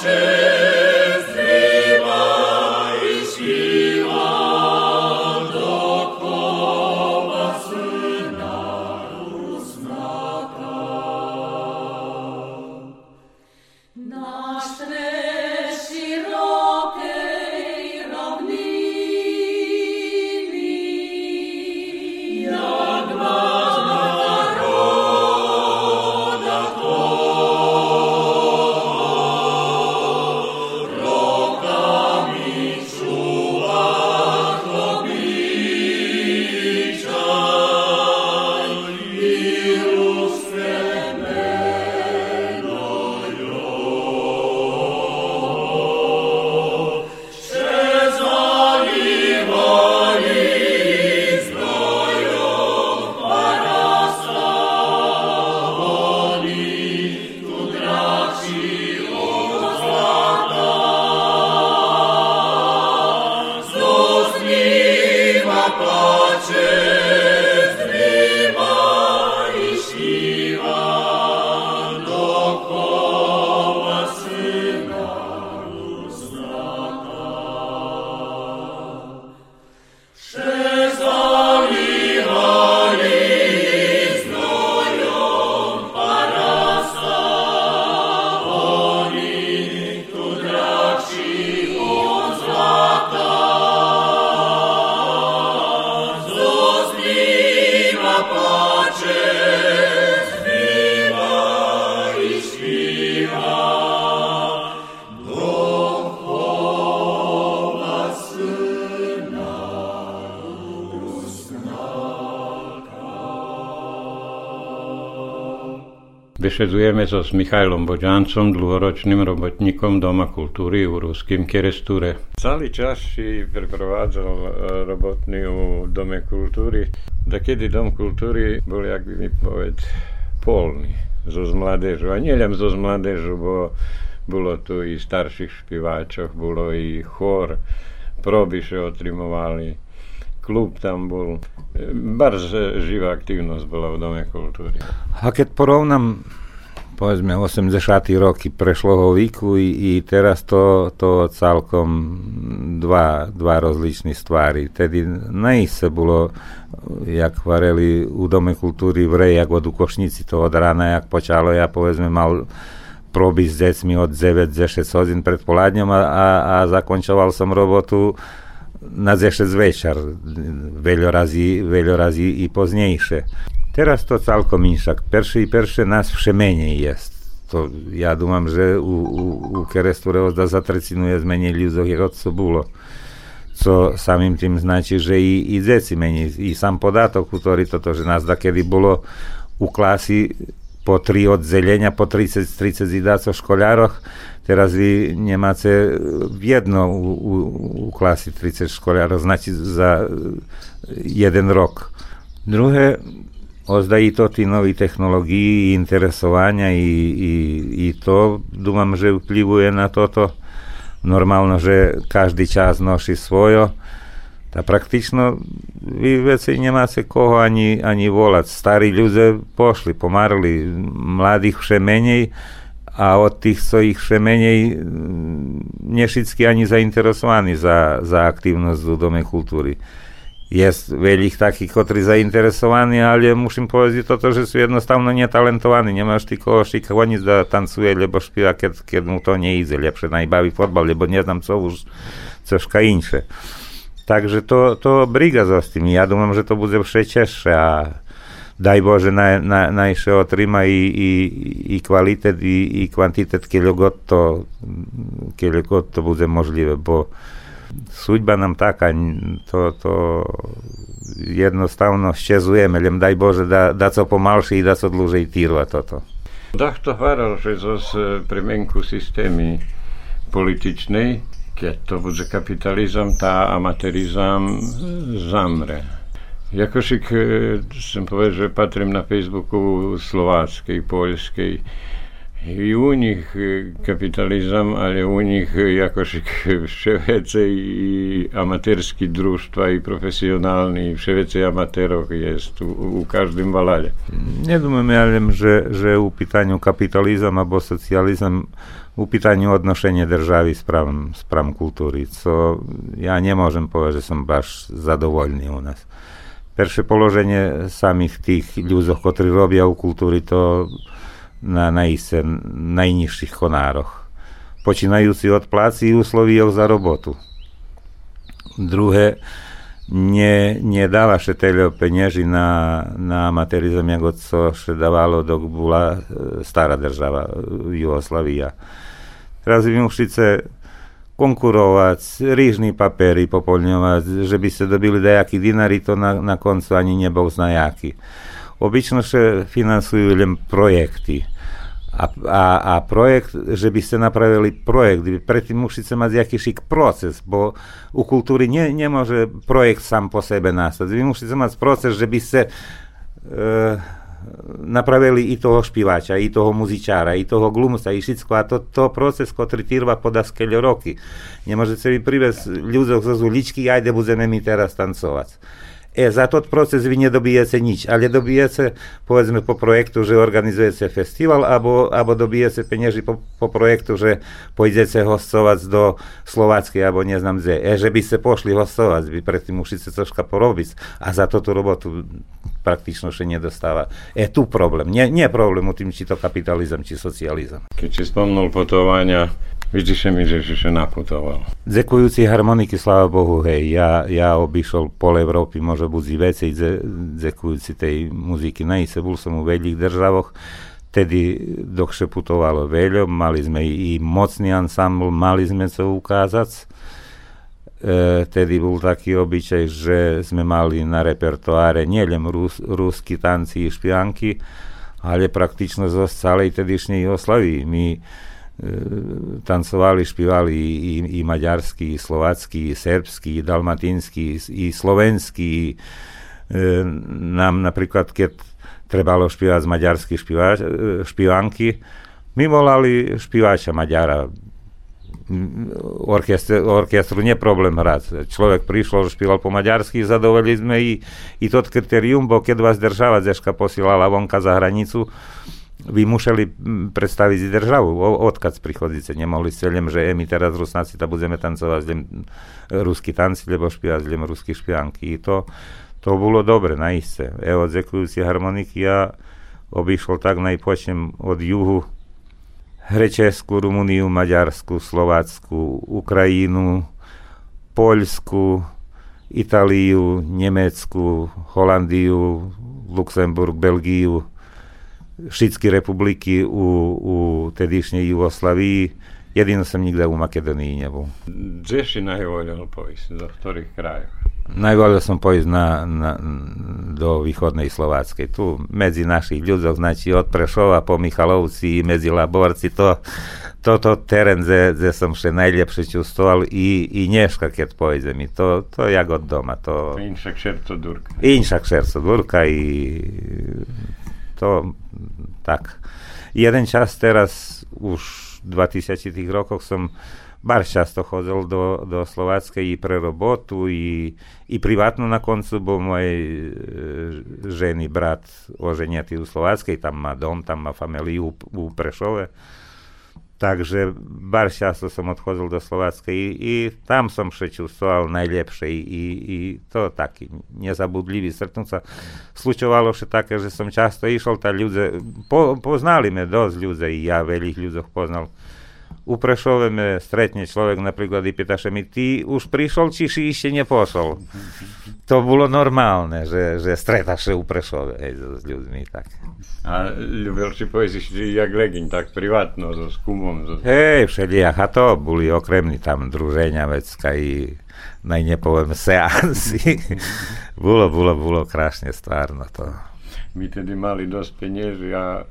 [0.02, 0.49] Pace.
[116.40, 122.14] Vyšedujeme se s Michajlom Bođancom, dlugoročnim robotnikom Doma kulturi u ruskim Keresture.
[122.36, 126.86] Cali čas i preprovadzal eh, robotni u Dome kulturi,
[127.26, 129.82] da kedi Dom kulturi bol, jak bi mi poved,
[130.44, 130.94] polni
[131.26, 133.70] z mladežu, a njeljem z mladežu, bo
[134.26, 137.56] bilo tu i starših špivačov, bilo i hor,
[138.22, 139.76] probi še otrimovali.
[140.50, 141.38] Klub tam bol.
[141.78, 144.82] E, Bardzo živá aktivnosť bola v Dome kultúry.
[145.22, 146.26] A keď porovnám
[146.98, 147.72] povedzme 80.
[148.20, 151.88] roky prešloho výku i, i teraz to, to celkom
[152.76, 154.68] dva, dva rozličné stvári.
[154.68, 156.28] Tedy najse bolo,
[157.08, 161.56] jak vareli u Dome kultúry v Rej, jak od Ukošnici to od rána, jak počalo,
[161.56, 162.44] ja povedzme mal
[163.16, 168.12] proby s deťmi od 9-6 hodín pred poladňom a, a, a zakončoval som robotu
[168.82, 170.16] na zeszedł wieczór,
[170.82, 171.62] wiele razy,
[171.96, 173.22] razy i pozniejsze.
[173.72, 175.02] Teraz to całkiem inszak.
[175.10, 176.26] Pierwszy i pierwszy nas w
[176.78, 177.20] jest.
[177.50, 182.32] To ja dumam, że u, u, u keres, którego da zatracinuje zmienili do jego co
[182.32, 182.64] było.
[183.54, 187.94] Co samym tym znaczy, że i, i dzieci mniej, i sam podatok, który to, to,
[187.94, 189.02] że nas da kiedy było
[189.58, 190.28] u klasy
[190.90, 194.00] po tri odzeljenja, po 30-30 zidaca školjaroh,
[194.46, 195.98] teraz vi Njemace
[196.40, 200.08] jedno u, u, u klasi 30 školjarov, znači za
[200.96, 201.90] jeden rok.
[202.46, 202.94] Druge,
[203.66, 209.72] ozda i to ti novi tehnologiji i interesovanja i, i, i to, dumam, že vplivuje
[209.72, 210.34] na toto.
[211.02, 213.70] Normalno, že každý čas nosi svojo.
[214.49, 215.37] Та практично
[215.81, 218.51] ви веце нема се кого ані, ані волаць.
[218.51, 220.63] Старі люди пошли, померли,
[220.95, 222.31] младих ще меней,
[222.95, 224.79] a od tých svojich všemenej
[225.83, 229.75] nie všetci ani zainteresovaní za, za aktívnosť v Dome kultúry.
[230.47, 230.63] Je
[230.95, 235.91] veľa takých, ktorí zainteresovaní, ale musím povedať toto, že sú jednostavno netalentovaní.
[235.91, 239.75] Nemáš ty koho šikovaniť da tancuje, lebo špíva, keď, keď mu to neíde.
[239.75, 241.83] Lepšie najbaví fotbal, lebo neznám co už,
[242.47, 243.27] cožka inšie.
[244.09, 245.89] Takže to, to briga za s tým.
[245.89, 247.97] Ja думам, že to bude všetčešie a
[248.61, 251.09] daj Bože naj, naj, najše otrima i, i,
[251.75, 254.21] i kvalitet i, i kvantitet keľo god to,
[255.35, 257.11] keľo god to bude možlivé, bo
[257.91, 258.93] suďba nám taká,
[259.49, 259.93] to, to
[261.19, 266.05] jednostavno šťazujeme, len daj Bože da, da co pomalšie i da co dlúžej týrva toto.
[266.55, 267.75] Dach to hvaral, že zo
[268.23, 269.59] premenku systémy
[270.31, 271.28] političnej
[271.62, 274.58] jer to bude kapitalizam, ta amaterizam
[275.30, 275.82] zamre.
[276.52, 277.58] Jakošik, e,
[277.92, 281.58] sam poveže, patrim na Facebooku Slovačke Polskiej, Poljske
[282.46, 286.20] i, u nich e, kapitalizam, ale u nich jakoś
[287.08, 291.42] jeszcze i amaterski društwa i profesjonalni, jeszcze więcej
[292.10, 293.90] jest u, u każdym waladzie.
[294.46, 298.42] Nie dumam, ja wiem, że, że u pytaniu kapitalizam albo socjalizm.
[299.00, 302.60] U pitanju odnošenja državi spram, spram kulturi, co
[303.00, 305.80] ja nie môžem povedať, že som baš zadovoljný u nas.
[306.52, 310.68] Perše položenje samih tih ľudí, ktorí robia u kultúry, to
[311.40, 312.20] na najise,
[312.76, 314.04] najnižších honároch.
[314.68, 317.16] Počínajúci od pláci i uslovíjov za robotu.
[318.60, 319.16] Druhé,
[319.88, 326.04] nie, nie dáva še teľo penieži na, na amatérizam, ako co še dávalo, dok bola
[326.44, 327.24] stará država
[327.72, 328.52] Jugoslavia.
[329.46, 330.50] Musíte
[331.20, 336.96] konkurovať, rýžny papery popolňovať, že by ste dobili dajaký dinari, to na, na koncu ani
[336.96, 337.92] nebol znajaký.
[338.56, 341.28] Obyčno sa finansujú len projekty.
[341.92, 347.52] A, a, a projekt, že by ste napravili projekt, predtým musíte mať jakýsi proces, bo
[347.92, 350.88] u kultúry nie, nemôže projekt sám po sebe nastať.
[350.88, 352.48] Vy musíte mať proces, že by ste e,
[354.60, 358.30] napravili i toho špivača, i toho muzičára, i toho glumca, i všetko.
[358.36, 361.00] A to, to proces, ktorý trvá poda skeľo roky.
[361.48, 365.40] Nemôžete vy privesť ľudí zo uličky, ajde budeme my teraz tancovať.
[365.90, 368.78] E, za tot proces vy nedobijete nič, ale dobijete,
[369.10, 374.22] povedzme, po projektu, že organizujete festival, alebo, alebo dobijete peniazy po, po projektu, že
[374.54, 377.58] pôjdete hostovať do Slováckej, alebo neznám kde.
[377.58, 382.06] E, že by ste pošli hostovať, by predtým musíte troška porobiť a za toto robotu
[382.62, 383.90] praktično še nedostáva.
[384.14, 384.86] E tu problém.
[384.86, 387.66] Nie, nie problém u tým, či to kapitalizm, či socializm.
[387.74, 389.26] Keď si spomnul putovania,
[389.70, 391.46] Vidíš mi, že si naputoval.
[391.62, 396.50] Dzekujúci harmoniky, sláva Bohu, hej, ja, ja obišol pol Európy, môže buď veci,
[397.14, 398.66] dzekujúci tej muziky.
[398.66, 400.34] Najse bol som u veľkých državoch,
[400.90, 406.50] tedy dokše putovalo veľa, mali sme i mocný ansambl, mali sme co ukázať.
[406.50, 413.72] E, tedy bol taký obyčaj, že sme mali na repertoáre nielen rus, ruský tanci i
[413.72, 414.34] špianky,
[415.06, 417.62] ale praktično zo celej tedišnej Jugoslavii.
[417.70, 417.84] My
[419.44, 425.72] tancovali, špívali i, i maďarský, i slovacký, i serbský, i dalmatínsky, i slovenský.
[425.72, 425.74] E,
[427.10, 428.36] nám napríklad, keď
[428.90, 430.48] trebalo špívať z maďarských špíva,
[431.06, 431.80] špívanky,
[432.36, 434.28] my volali špívača Maďara.
[436.10, 438.26] Orkestr, orkestru nie problém hrať.
[438.26, 440.92] Človek prišiel, špíval po maďarsky, zadovolili sme i,
[441.38, 445.06] i tot kritérium, bo keď vás država zeška posielala vonka za hranicu,
[445.86, 446.44] vy museli
[446.92, 449.16] predstaviť državu, odkiaľ prichodíte.
[449.16, 452.26] Nemohli len, že my teraz Rusnáci to budeme tancovať len
[452.68, 455.16] ruský tanci, lebo špívať len ruský špianky.
[455.24, 455.48] To,
[456.04, 457.32] to bolo dobre, naiste.
[457.40, 459.16] Evo, dzekujúci harmoniky ja
[459.70, 461.86] obišol tak najpočnem od juhu
[462.90, 466.90] Hrečesku, Rumuniu, Maďarsku, Slovácku, Ukrajinu,
[467.70, 468.66] Poľsku,
[469.30, 472.50] Itáliu, Nemecku, Holandiu,
[472.90, 474.26] Luxemburg, Belgiu,
[475.28, 476.66] všetky republiky u,
[476.96, 477.16] u
[477.52, 481.08] tedišnej Jugoslavii, Jedino sam nigde u Makedoniji nie był.
[481.62, 483.14] Gdzie si najvoljel pojsť?
[483.14, 484.10] Do ktorých krajov?
[484.50, 486.18] Najvolio sam pojsť na, na,
[486.98, 488.26] do východnej Slováckej.
[488.34, 492.98] Tu medzi našich ľudov, znači od Prešova po Michalovci i medzi Laborci, to,
[493.62, 498.26] toto teren, gde, gde som še najljepše čustoval i, i nješka keď pojde mi.
[498.26, 499.54] To, to jak od doma.
[499.62, 499.94] To...
[499.94, 501.14] Inšak šerco Durka.
[501.22, 502.98] Inšak šerco Durka i
[504.40, 504.72] to
[505.44, 505.76] tak.
[506.32, 508.00] Jeden čas teraz už
[508.48, 509.92] 2000 rokoch som
[510.40, 514.16] bar často chodil do, do Slováckej i pre robotu i,
[514.48, 516.48] i privatno na koncu, bo môj e,
[517.44, 518.24] ženy brat
[518.56, 522.32] oženiatý u Slováckej, tam má dom, tam má familiu u, u Prešove.
[523.40, 528.80] Takže bar často som odchodil do Slováckej i, i tam som še čustoval najlepšie i,
[528.84, 529.36] i, i
[529.72, 530.28] to taký
[530.60, 531.78] nezabudlivý stretnúť sa.
[532.36, 535.00] Slučovalo še také, že som často išol, tá ľudia,
[535.32, 538.28] po, poznali me dosť ľudia i ja veľých ľuďoch poznal.
[539.08, 543.54] U Prešove me stretne človek napríklad i pýtaše mi, ty už prišol, či si ešte
[543.54, 544.08] nepošol?
[545.10, 548.80] To bolo normálne, že, že stretaše u Prešove hej, s ľuďmi.
[548.94, 549.10] Tak.
[549.66, 553.42] A ľúbil si pojsť jak legin, tak privátno, so skumom.
[553.42, 553.54] So...
[553.66, 557.58] Hej, všelijak, a to boli okremní tam druženia vecka i
[558.06, 559.82] naj nepoviem seansy.
[560.62, 562.70] bolo, bolo, bolo krásne stvárno to.
[563.34, 565.26] My tedy mali dosť peniazy a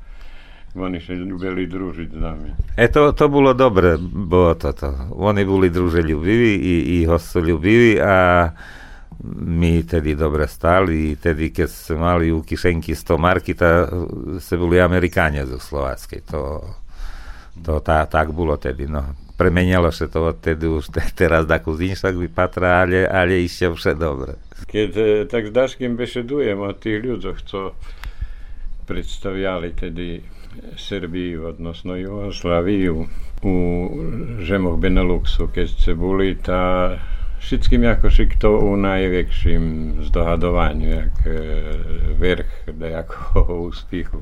[0.78, 2.48] oni sa ľúbili družiť s nami.
[2.78, 5.10] E to, to bolo dobre, bolo toto.
[5.18, 8.46] Oni boli druželjubiví i, i hostoljubiví a
[9.24, 13.90] mi tedy dobre stali i tedy keď sme mali u kišenky 100 marky, ta
[14.38, 16.22] se boli Amerikania zo Slováckej.
[16.30, 16.62] To,
[17.58, 18.86] to tá, tak bolo tedy.
[18.86, 19.12] No.
[19.34, 24.38] Premenilo sa to odtedy už te, teraz takú zinšak vypatra, ale, ale ešte vše dobre.
[24.70, 27.74] Keď e, tak s Daškim bešedujem o tých ľuďoch, co
[28.86, 30.20] predstaviali tedy
[30.76, 33.06] Srbiju, odnosno Jugoslaviju
[33.42, 33.56] u
[34.40, 36.96] žemoch Beneluxu, keď boli, tá
[37.40, 39.64] všetkým jakoši to u najväčším
[40.12, 41.32] zdohadovaniu, jak e,
[42.20, 43.40] vrch nejakého
[43.72, 44.20] úspechu.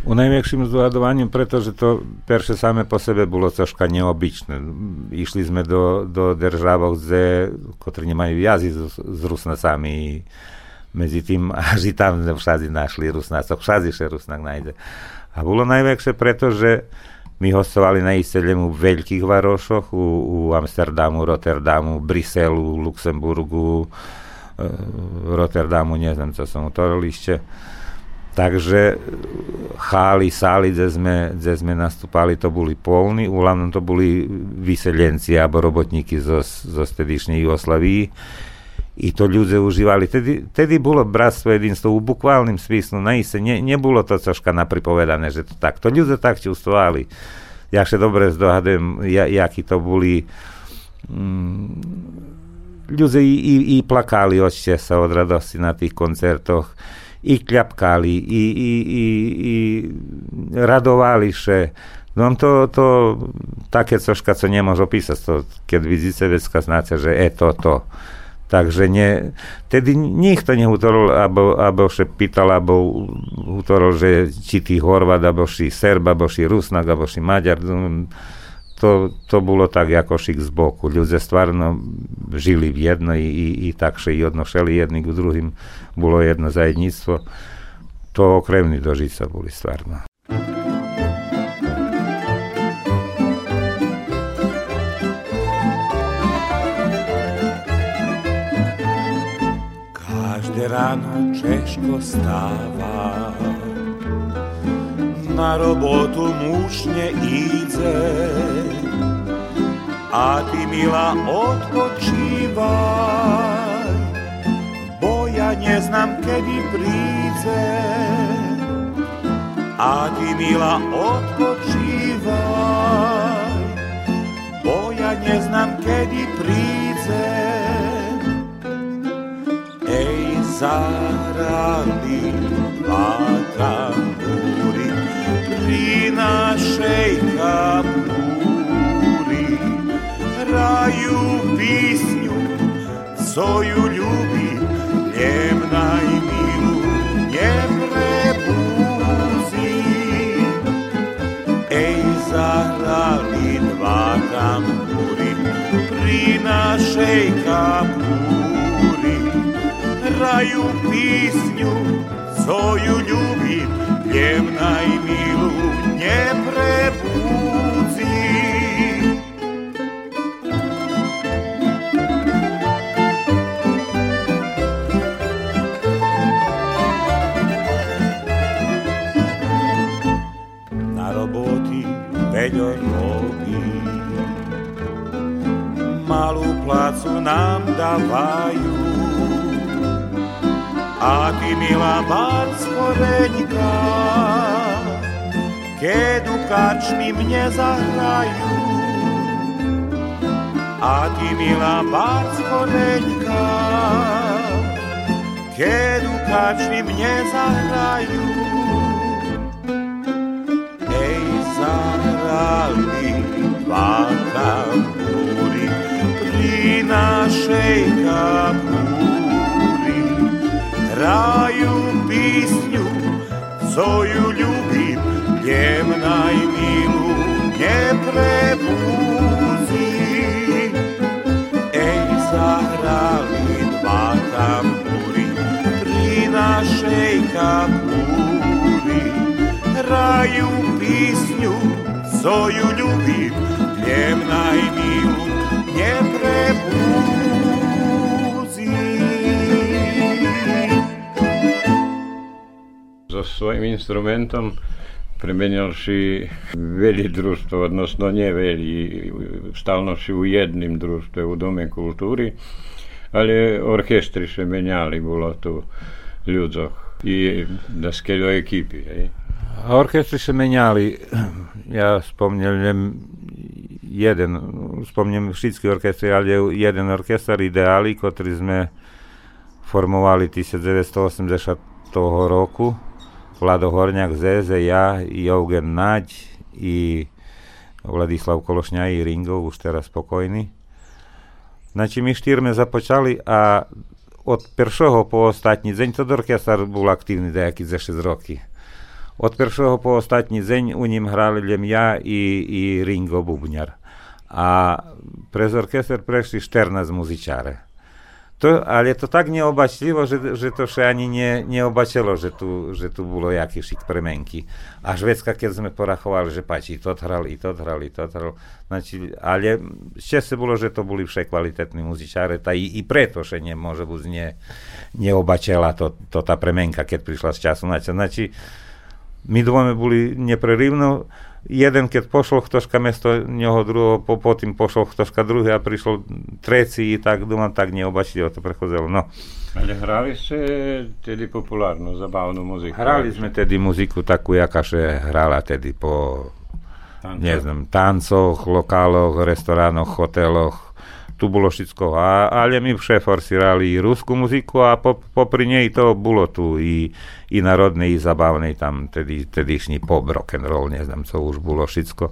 [0.00, 4.56] U najväčším zdohadovaním, pretože to perše same po sebe bolo troška neobyčné.
[5.12, 7.52] Išli sme do, do državov, kde,
[7.82, 10.24] ktorí nemajú jazy s, s Rusnacami
[10.96, 14.72] medzi tým, až i tam všade našli Rusnacov, všade še Rusnak nájde.
[15.34, 16.84] A bolo najväčšie, pretože
[17.40, 23.88] my hostovali na Iselemu v veľkých varošoch, u, u Amsterdamu, Rotterdamu, Briselu, Luxemburgu,
[24.60, 24.66] e,
[25.24, 27.40] Rotterdamu, neviem, co som utoril ešte.
[28.30, 28.94] Takže
[29.90, 34.22] chály, sály, kde sme, kde sme nastúpali, to boli polní, úľavnom to boli
[34.62, 38.02] vyselenci alebo robotníky zo, zo stedišnej Jugoslavii
[39.00, 40.04] i to ľudia užívali.
[40.04, 45.48] Tedy, tedy bolo bratstvo jedinstvo u bukvalnom smislu, naiste, ne, nebolo to troška napripovedané, že
[45.48, 45.80] to tak.
[45.80, 47.08] To ľudia tak čustovali.
[47.72, 50.28] Ja še dobre zdohadujem, ja, jakí to boli
[51.08, 51.64] mm,
[52.92, 56.76] ľudia i, i, i plakali od sa od radosti na tých koncertoch,
[57.24, 59.04] i kľapkali, i, i, i,
[59.44, 59.56] i
[60.56, 61.72] radovali še.
[62.18, 62.86] No to, to
[63.70, 65.34] také troška, co nemôžu opísať, to,
[65.64, 67.74] keď vidíte vecka, znáte, že je to, to.
[68.50, 69.30] Takže nie,
[69.70, 73.06] tedy nikto nehutoril, abo, abo še pýtal, abo
[73.46, 77.62] hutoril, že či ty Horvat, abo si Serb, abo si Rusnak, abo si Maďar.
[78.82, 80.90] To, to bolo tak ako šik z boku.
[80.90, 81.78] Ľudia stvarno
[82.34, 85.54] žili v jedno i, i, i takže i odnošeli jedni k druhým.
[85.94, 87.22] Bolo jedno zajedníctvo.
[88.18, 90.09] To okremní dožica boli stvarno.
[100.70, 103.32] Rano češko stava
[105.36, 107.98] Na robotu muž ne ide.
[110.12, 112.60] A ti mila odpočivaj
[115.00, 117.66] Bo ja ne znam kedy príde.
[119.78, 122.30] A ti mila odpočivaj
[124.64, 127.69] Bo ja ne znam kedy príde
[130.60, 132.36] zaradi
[132.84, 134.92] vatra buri,
[135.64, 138.28] pri našej kapuri
[140.52, 141.20] raju
[141.56, 142.40] pisnju,
[143.32, 144.50] zoju ljubi,
[145.16, 145.60] njem
[146.28, 146.80] milu
[147.32, 149.72] njem rebuzi.
[151.70, 155.32] Ej, zaradi vatra buri,
[155.88, 158.39] pri našej kapuri,
[160.20, 162.04] hrajú písňu,
[162.44, 163.72] co ju ľúbim,
[164.12, 165.48] temná i milú
[165.96, 167.08] neprebudzi.
[180.92, 181.88] Na roboty
[182.28, 183.56] veľa robí,
[186.04, 188.89] malú plácu nám dávajú,
[191.00, 193.72] a ty, milá bár sporeňka,
[195.80, 198.52] keď u karčmy mne zahrajú.
[200.76, 203.48] A ty, milá bár sporeňka,
[205.56, 208.24] keď u karčmy mne zahrajú.
[210.84, 211.24] Ej,
[211.56, 213.24] zahrali
[213.64, 214.04] dva
[214.36, 215.64] kampúry
[216.20, 218.79] pri našej kapúri.
[221.00, 222.84] Raju pisnju,
[223.74, 225.00] co ljubim,
[225.46, 227.08] ljemna i milu
[227.60, 229.92] ne prebuzi.
[231.72, 235.26] Ej, zahrali dva tamburi,
[235.80, 239.12] tri našej kapuri.
[239.90, 240.48] Raju
[240.80, 241.54] pisnju,
[242.22, 243.34] co ljubim,
[243.86, 245.26] ljemna i milu
[245.76, 246.99] ne.
[253.20, 254.56] So svojím instrumentom
[255.20, 256.24] premenilši
[256.56, 258.72] veľi društvo, odnosno nie veľi,
[259.52, 262.32] stalnoši u jednim društve, u Dome kulturi,
[263.12, 265.60] ali orkestri se menjali, bilo tu
[266.24, 268.80] ľudzoch i da skeľo ekipi.
[268.88, 269.04] Hej.
[269.68, 270.32] A orkestry se
[271.68, 272.96] ja spomnem
[273.84, 274.40] jeden,
[274.88, 278.58] spomnem všetky orkestry, ale jeden orkestar Ideali, ktorý sme
[279.68, 281.92] formovali 1980
[282.32, 282.89] roku.
[283.40, 286.12] Vlado Horňák, Zeze, ja, Eugen Naď
[286.52, 287.08] i
[287.80, 290.52] Vladislav Kološňa i Ringo, už teraz spokojný.
[291.72, 293.64] Znači my štyrme započali a
[294.28, 298.44] od prvého po ostatní deň, to orkestar bol aktívny nejaký za 6 roky.
[299.16, 303.80] Od prvého po ostatní deň u ním hrali len ja i, i Ringo Bubňar.
[304.28, 304.76] A
[305.32, 307.69] prez orkester prešli 14 muzičare.
[308.40, 312.88] To, ale to tak neobačlivo, že, že to še ani ne, neobačilo, že tu, že
[312.88, 314.48] tu bolo jaký šik premenky.
[314.80, 318.40] A švedska, keď sme porachovali, že pači, to hral, i to hral, i to hral.
[318.72, 319.60] Znači, ale
[320.00, 324.04] šťastie bolo, že to boli vše kvalitetní muzičáre, ta i, i preto, že nemôže byť
[324.08, 324.32] ne,
[324.96, 327.92] neobačela to, to tá premenka, keď prišla z času na čas.
[327.92, 328.32] Znači,
[329.28, 331.12] my dvome boli neprerivno,
[331.48, 336.04] jeden keď pošol ktožka mesto neho druhého, po, po tým pošol ktožka druhý a prišlo
[336.44, 338.90] treci i tak doma tak neobačlivo to prechodzelo.
[338.90, 339.08] No.
[339.56, 340.38] Ale hrali ste
[341.02, 342.76] tedy populárnu, zabavnú muziku?
[342.76, 346.28] Hrali sme tedy muziku takú, jaká še hrala tedy po
[347.00, 347.24] Tanco.
[347.24, 350.69] ne znam, tancoch, lokáloch, restoránoch, hoteloch,
[351.20, 351.92] tu bolo všetko.
[351.92, 356.56] A, ale my vše forsirali i ruskú muziku a po, popri nej to bolo tu
[356.56, 356.88] i,
[357.28, 361.44] i národné, i zabavné, tam tedy, tedyšní pop, rock and roll, ne znam, co už
[361.44, 362.08] bolo všetko.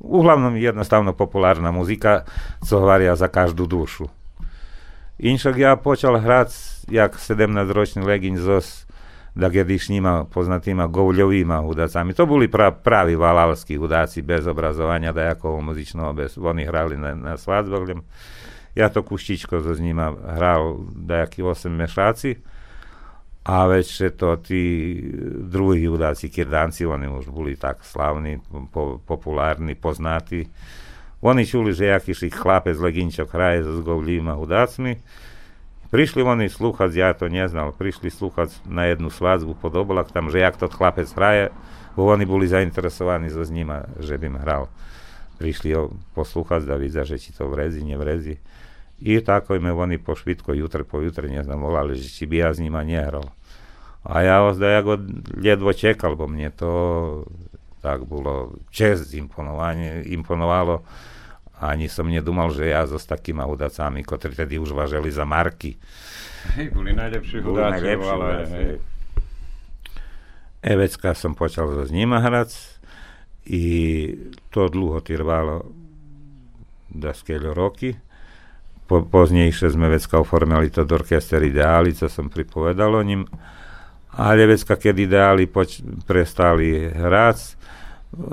[0.00, 2.28] Uglavnom jednostavno populárna muzika,
[2.60, 4.12] co hovoria za každú dušu.
[5.20, 6.52] Inšak ja počal hrať,
[6.88, 8.88] jak 17-ročný legin zos
[9.34, 12.12] da kedišnjima poznatima govljovima udacami.
[12.12, 15.74] To boli pra, pravi valalski udaci bez obrazovanja, da jako
[16.14, 18.02] bez, oni hrali na, na svadbovljem.
[18.74, 22.36] Ja to kuščičko so s njima hral dajaki osam mešaci,
[23.44, 24.62] a već to ti
[25.50, 28.38] drugi udaci, kirdanci, oni už boli tak slavni,
[28.72, 30.44] po, popularni, poznati.
[31.20, 34.96] Oni čuli, že jakiš chlapec Leginčok hraje so zgovljima udacmi,
[35.90, 40.38] Prišli oni sluchať, ja to neznal, prišli sluchať na jednu svadbu pod oblak, tam, že
[40.38, 41.50] jak to chlapec hraje,
[41.98, 44.70] bo oni boli zainteresovaní so s nima, že by im hral.
[45.40, 48.36] Prišli ho poslúchať, da vidza, že či to vrezi, nevrezi.
[49.00, 52.44] I tako me oni po švitko jutre po jutre, ne znam, volali, že či bi
[52.44, 53.24] ja s njima nehral.
[54.04, 55.00] A ja da ja go
[55.40, 56.70] ljedvo čekal, bo mne to
[57.80, 60.84] tak bolo čest imponovanie, imponovalo
[61.60, 65.76] ani som nedúmal, že ja so s takými hudacami, ktorí tedy už vážili za marky.
[66.56, 68.72] Hej, boli najlepší Boli hudáci, najlepší ale hej.
[70.64, 72.56] Evecka som počal so s nima hrať
[73.50, 73.64] i
[74.54, 75.66] to dlho trvalo
[76.86, 77.98] da skeľo roky.
[78.86, 83.26] Po, poznejšie sme vecka oformili to do orkester Ideáli, co som pripovedal o ním.
[84.14, 87.58] Ale vecka, keď Ideáli poč- prestali hrať,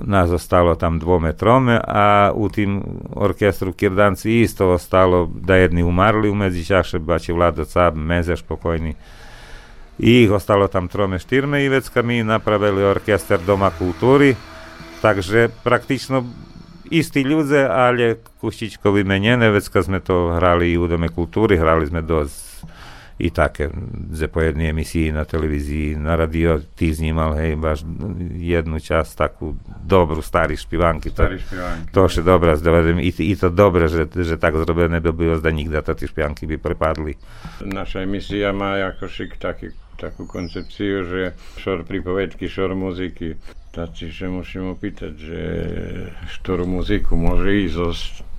[0.06, 2.82] nás ostalo tam dvome, trome a u tým
[3.14, 8.94] orkestru Kirdanci isto ostalo da jedni umarli umeđu čaše, bači Vlado Cab, Mezeš pokojni.
[10.00, 14.36] I ih ostalo tam trome, štyrme i vecka mi napravili orkester Doma kulturi,
[15.02, 16.26] takže praktično
[16.88, 22.02] isti ľudze, ale kuščičko vymenjene, vecka sme to hrali i u Dome kulturi, hrali sme
[22.02, 22.24] do
[23.18, 23.74] i také,
[24.14, 27.82] že po jednej emisii na televízii, na radio, ty znímal, hej, baš
[28.38, 31.10] jednu časť takú dobrú starý špivanky.
[31.10, 31.90] Starý špivanky.
[31.98, 32.54] To je dobré,
[33.02, 36.46] i, i to dobre, že, že tak zrobené by bylo, zda nikda to tie špivanky
[36.46, 37.18] by prepadli.
[37.66, 41.22] Naša emisia má ako šik taký, takú koncepciu, že
[41.58, 43.36] šor pripovedky, šor muziky.
[43.74, 45.42] Takže musím opýtať, že
[46.42, 47.90] ktorú muziku môže ísť zo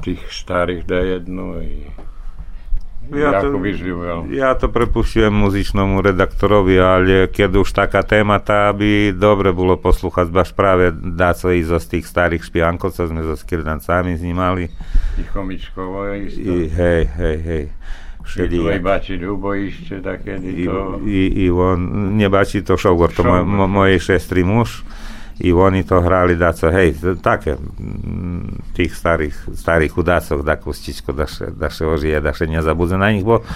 [0.03, 1.87] tých starých da jednu i
[3.09, 3.57] ja to.
[4.29, 10.29] Ja to prepušťujem muzičnému redaktorovi, ale keď už taká téma, tá by dobre bolo poslúchať
[10.29, 14.69] baš práve dáco i zo z tých starých špiankov, co sme so skirdancami znímali.
[15.17, 16.53] I chomičkovo isto.
[16.53, 17.65] I, hej, hej, hej.
[18.29, 18.77] Všeli.
[18.77, 21.01] I bači Ľubojište, takedy to...
[21.09, 24.85] I, i, on, nebači to Šogor, to moj, mojej šestri muž.
[25.39, 27.55] I oni to hrali daco, hej, také,
[28.75, 33.15] tých starých, starých chudácov, da kustičko, da še, da še ožije, da še nezabudze na
[33.15, 33.47] nich, bo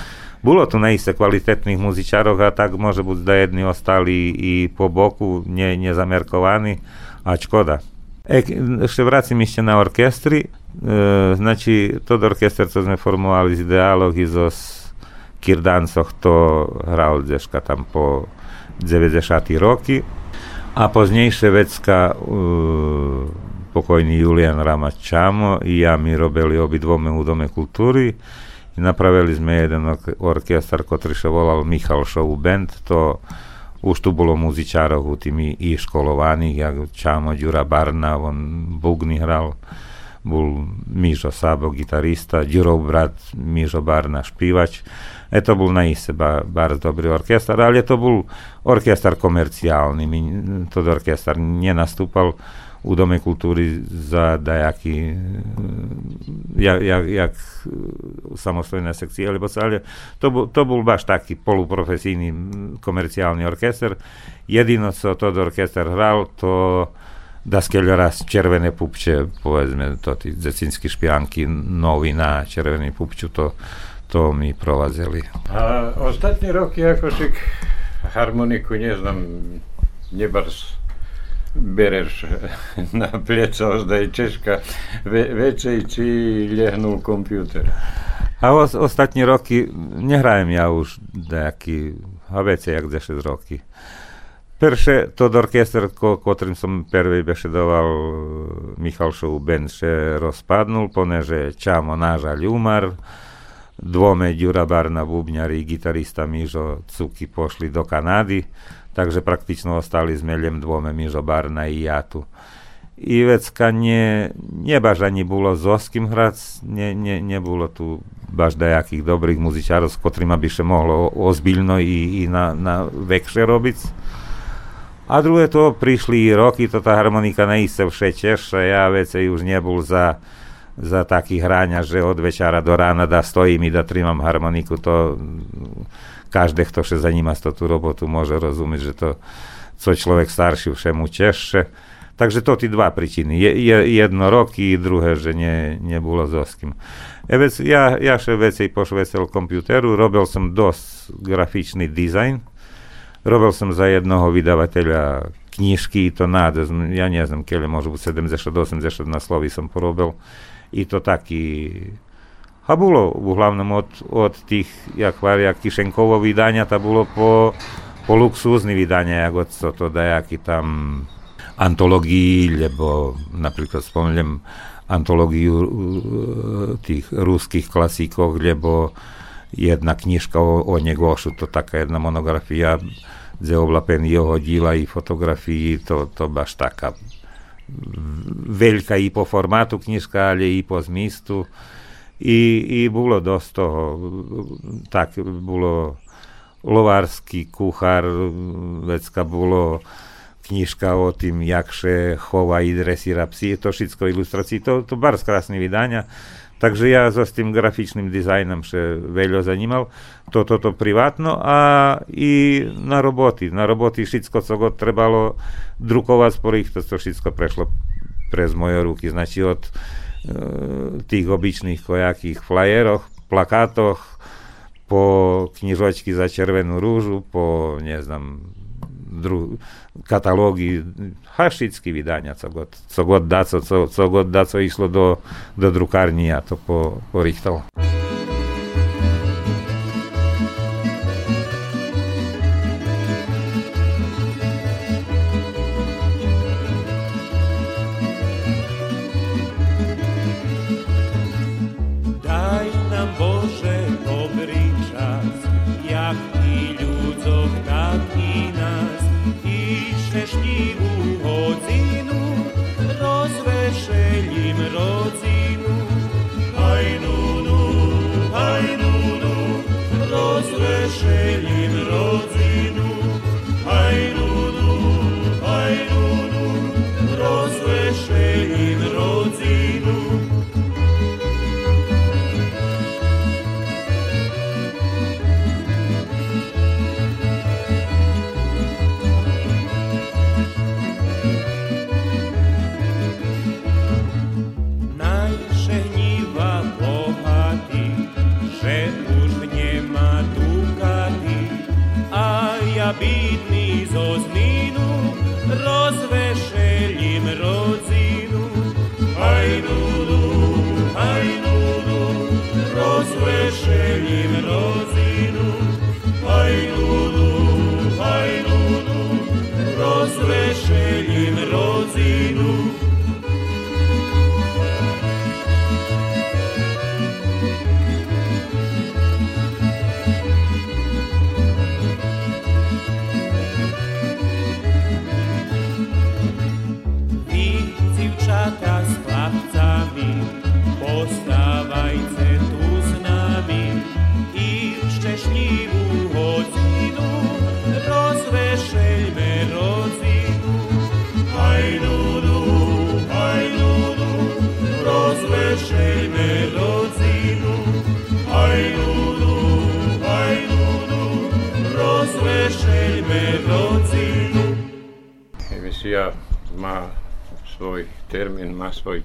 [0.47, 5.43] bolo tu naiste kvalitetných muzičarov a tak môže byť, da jedni ostali i po boku,
[5.47, 6.79] ne, nezamerkovaní,
[7.27, 7.83] a škoda.
[8.27, 8.47] E,
[8.87, 10.47] ešte vracím ešte na orkestri,
[11.37, 14.49] znači, to orkester, co sme formovali z ideálov i zo
[15.41, 18.25] Kirdancoch, to hral Deška tam po
[18.81, 19.59] 90.
[19.61, 20.01] roky,
[20.73, 23.29] a poznejšie vecka uh,
[23.77, 28.17] pokojný Julian Ramač Čamo i ja mi robili obidvome u Dome kultúry.
[28.73, 29.85] I napravili sme jeden
[30.17, 33.21] orkestar, ktorý sa volal Michal Show Band, to
[33.85, 35.17] už tu bolo muzičárov u
[35.61, 39.53] i školovaných, jak Čamo, Ďura Barna, on bugny hral,
[40.23, 44.87] bol Mižo Sabo, gitarista, Ďurov brat, Mižo Barna, špívač.
[45.33, 48.23] E to bol naiste ba, bar dobrý orkestar, ale to bol
[48.63, 50.05] orkestar komerciálny.
[50.07, 50.21] My,
[50.71, 52.39] to orkestar nenastúpal
[52.83, 55.15] u Dome kultúry za dajaký
[56.59, 57.33] jak, jak, jak
[58.35, 59.87] samostojné sekcie, lebo ale
[60.19, 62.29] to, bol, to bol baš taký poluprofesijný
[62.83, 63.95] komerciálny orkester.
[64.51, 66.89] Jedino, co to orkester hral, to
[67.45, 67.61] da
[67.97, 73.53] raz červené pupče, povedzme, to tí decinskí špianky, noví na červený pupču, to
[74.13, 75.23] to mi provadzeli.
[75.49, 77.33] A ostatní roky ako však
[78.13, 79.25] harmoniku neznám,
[80.13, 80.77] nebars
[81.55, 82.25] bereš
[83.01, 84.61] na pleco, zdaj Češka,
[85.05, 86.05] ve, večej či
[86.53, 87.65] lehnul počítač.
[88.43, 91.97] A os, ostatní roky nehrajem ja už nejaký,
[92.29, 93.63] a veci jak 10 roky.
[94.63, 97.89] Perše to orkester, ko, ktorým som prvý bešedoval
[98.79, 102.95] Michalšovu band, še rozpadnul, poneže Čamo náža umar,
[103.75, 108.47] dvome Ďura Barna, bubňari, gitarista Mižo Cuky pošli do Kanady,
[108.95, 112.23] takže praktično ostali sme len dvome Mižo Barna i ja tu.
[113.03, 117.99] I vecka nie, nie baš ani bolo s kým hrať, nie, nie, nebolo tu
[118.31, 123.99] baš dajakých dobrých muzičárov, s ktorými by sa mohlo ozbiľno i, i na, na robiť.
[125.11, 129.83] A druhé to prišli roky, to tá harmonika neiste vše teša, ja vece už nebol
[129.83, 130.23] za
[130.73, 135.21] za taký hráňa, že od večera do rána da stojím i da trimam harmoniku, to
[136.33, 139.09] každý, kto sa zaníma z tú robotu, môže rozumieť, že to,
[139.77, 141.69] co človek starší všemu teše.
[142.17, 143.37] Takže to tí dva príčiny.
[143.37, 146.77] Je, je, jedno roky, druhé, že nie, nebolo so s kým.
[147.29, 152.41] E vec, ja, ja še vecej pošvecel kompjuteru, robil som dosť grafičný dizajn,
[153.25, 156.65] robil som za jednoho vydavateľa knižky, to náde,
[156.97, 160.17] ja ne znam, kele može biti 70-80 naslovi som porobil.
[160.73, 161.71] I to taký
[162.63, 167.51] a bolo uglavnom od, od tých, jak varia Kišenkovo vydania, to bolo po,
[168.07, 170.67] po luxúzny vydania, jak od to, to dajaký tam
[171.59, 174.39] antológií, lebo napríklad spomeniem
[174.87, 175.67] antológiu uh,
[176.87, 178.95] tých ruských klasíkov, lebo
[179.53, 182.81] jedna knižka o, o Negošu, to taká jedna monografia,
[183.41, 186.97] kde oblapen jeho díla i fotografií, to, to baš taká
[188.53, 191.47] veľká i po formátu knižka, ale i po zmístu.
[192.23, 193.81] I, i bolo dosť toho,
[194.95, 195.99] tak bolo
[196.63, 198.07] lovársky kuchár,
[198.87, 199.83] vecka bolo
[200.47, 205.59] knižka o tým, jakže chova i dresíra psi, to všetko ilustrácií, to, to bar krásne
[205.59, 206.07] vydania.
[206.63, 209.91] Takže ja so s tým grafičným dizajnom še veľa zanímal.
[210.31, 211.59] To, toto privátno a
[212.07, 213.51] i na roboty.
[213.51, 215.35] Na roboty všetko, co go trebalo
[215.83, 217.67] drukovať sporých, to, to všetko prešlo
[218.31, 219.11] prez moje ruky.
[219.11, 219.71] Znači od e,
[221.03, 224.23] tých obyčných kojakých flajeroch, plakátoch,
[224.87, 225.03] po
[225.59, 228.39] knižočky za červenú rúžu, po, neznám,
[229.13, 229.59] dru,
[230.05, 230.85] katalógy,
[231.37, 235.19] hašicky vydania, co god, co god da, co, co, co god da, co išlo do,
[235.57, 237.63] do drukarni, ja to po, porichtal.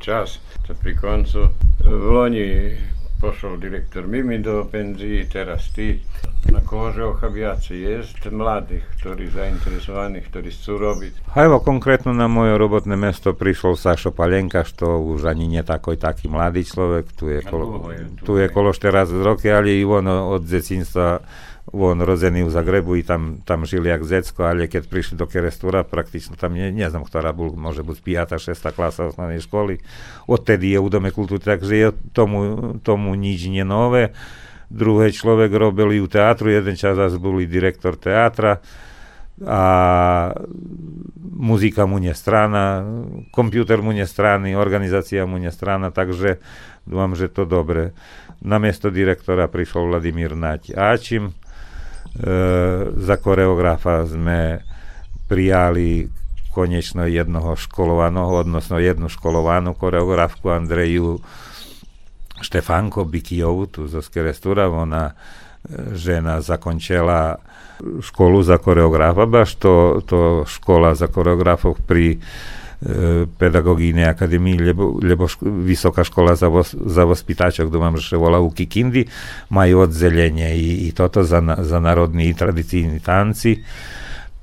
[0.08, 0.40] Čas.
[0.64, 1.52] To pri koncu
[1.84, 2.48] v Loni
[3.20, 6.00] pošol direktor Mimi do penzii, teraz ty.
[6.48, 11.14] Na Kožocha viac jest mladých, ktorí zainteresovaní, ktorí chcú robiť.
[11.36, 16.00] A evo konkrétno na moje robotné mesto prišiel Sašo Palenka, što už ani nie takoj
[16.00, 19.84] taký mladý človek, tu je, kolo, je tu, tu je kolo 14 roky, ale i
[19.84, 21.20] on od zecinstva
[21.76, 25.84] on rozený v Zagrebu i tam, tam žil jak zecko, ale keď prišli do Kerestura,
[25.84, 27.98] praktično tam ne, ne znam ktorá bol, môže byť
[28.40, 28.56] 5.
[28.56, 28.72] 6.
[28.72, 29.84] klasa osnovnej školy,
[30.32, 34.16] odtedy je u Dome kultúry, takže je tomu, tomu nič nové.
[34.68, 38.60] Druhý človek robil i u teatru, jeden čas zase bol direktor teatra
[39.44, 39.62] a
[41.38, 42.82] muzika mu nie strana,
[43.30, 46.42] kompjuter mu nie strany, organizácia mu nie strana, takže
[46.90, 47.94] dúfam, že to dobre.
[48.42, 51.47] Na miesto direktora prišiel Vladimír Nať Áčim, e,
[52.98, 54.60] za koreografa sme
[55.28, 56.10] prijali
[56.58, 61.20] konečno jednoho školovaného, odnosno jednu školovanú koreografku Andreju
[62.42, 65.14] Štefanko Bikijovu, tu zo Skerestura, ona e,
[65.94, 67.36] žena zakončila
[68.02, 72.18] školu za koreografa, baš to, to škola za koreografov pri e,
[73.42, 78.38] pedagogijnej akademii, lebo, lebo šk- vysoká škola za, vos, za vospitačov, kto mám že volá
[78.38, 79.10] u Kikindi,
[79.50, 83.66] majú odzelenie i, i toto za, za národní i tradicijní tanci.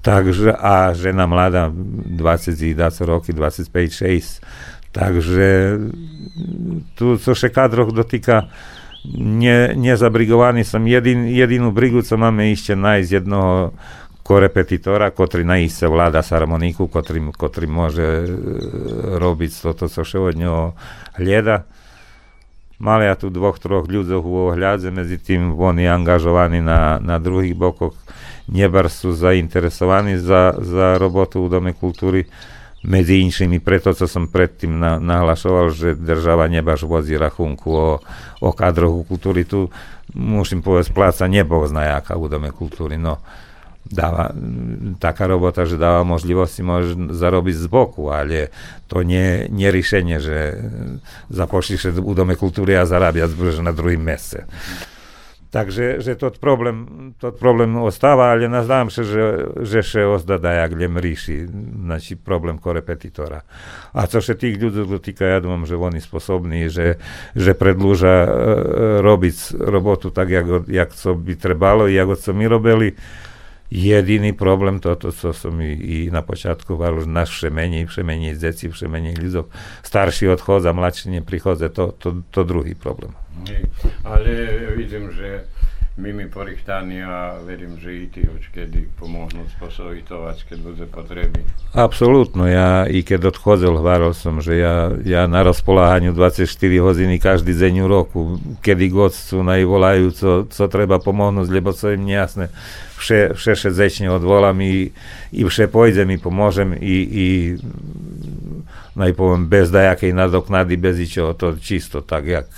[0.05, 4.43] Takže, a žena mladá, 20 i 20 roky, 25-6,
[4.93, 5.79] takže
[6.99, 8.51] tu co še kadroch dotyka,
[9.15, 10.81] nie, nezabrigovaný som.
[10.85, 13.77] Jedin, jedinú brigu, co máme ešte nájsť jednoho
[14.25, 18.29] korepetitora, ktorý naiste vláda s harmoniku, ktorý, ktorý môže e,
[19.21, 20.73] robiť toto, co še od neho
[21.21, 21.69] hľada.
[22.81, 25.87] Mali ja tu dvoch, troch ľudí u ohľadze, medzi tým on je
[26.59, 27.95] na, na druhých bokoch.
[28.49, 32.25] Nebar sú zainteresovaní za, za robotu v Dome kultúry.
[32.85, 37.91] Medzi inšími, preto, co som predtým na, nahlašoval, že država nebaž vozí rachunku o,
[38.41, 39.49] o kadroch kultúry.
[39.49, 39.65] Tu
[40.13, 43.01] musím povedať, pláca nebol znajaká u Dome kultúry.
[43.01, 43.25] No,
[43.85, 44.33] dáva,
[44.97, 48.49] taká robota, že dáva možlivosti, môže zarobiť z boku, ale
[48.89, 50.37] to nie, nie riešenie, že
[51.29, 54.49] započíš u Dome kultúry a zarábiať na druhým meste.
[55.55, 60.75] Takže že tot problem, tot problem ostáva, ale nazdám sa, že, že še ozdada jak
[60.75, 61.47] ljem ríši,
[61.87, 63.47] znači problem korepetitora.
[63.95, 66.99] A co še tých ľudí dotýka, ja dúfam, že oni sposobní, že,
[67.39, 68.29] že predlúža e,
[68.99, 72.99] robiť robotu tak, jak, jak co by trebalo, jak co my robili.
[73.75, 78.71] Jediný problém, toto, co som i, i na počiatku hovoril, že nás všemení, všemení deti,
[78.71, 79.51] všemení ľudí.
[79.83, 83.11] Starší odchádza, mladší neprichádza, to, to, to druhý problém.
[84.07, 84.31] Ale
[84.79, 85.51] vidím, že
[85.95, 91.47] mimi porichtaní a verím, že i ty odkedy pomôžu spôsobitovať, keď bude potreby.
[91.71, 96.51] Apsolutno, ja i keď odchádzal, hovoril som, že ja, ja na rozpoláhaniu 24
[96.83, 98.21] hodiny každý deň v roku,
[98.59, 102.51] kedy godcu najvolajú, co, co treba pomôcť, lebo co im nejasné.
[102.99, 104.91] Vše, vše šedzečne odvolám i,
[105.31, 107.27] i vše pôjdem i pomôžem i, i
[108.99, 112.49] najpoviem bez dajakej nadoknady, bez ničoho, to čisto tak, jak,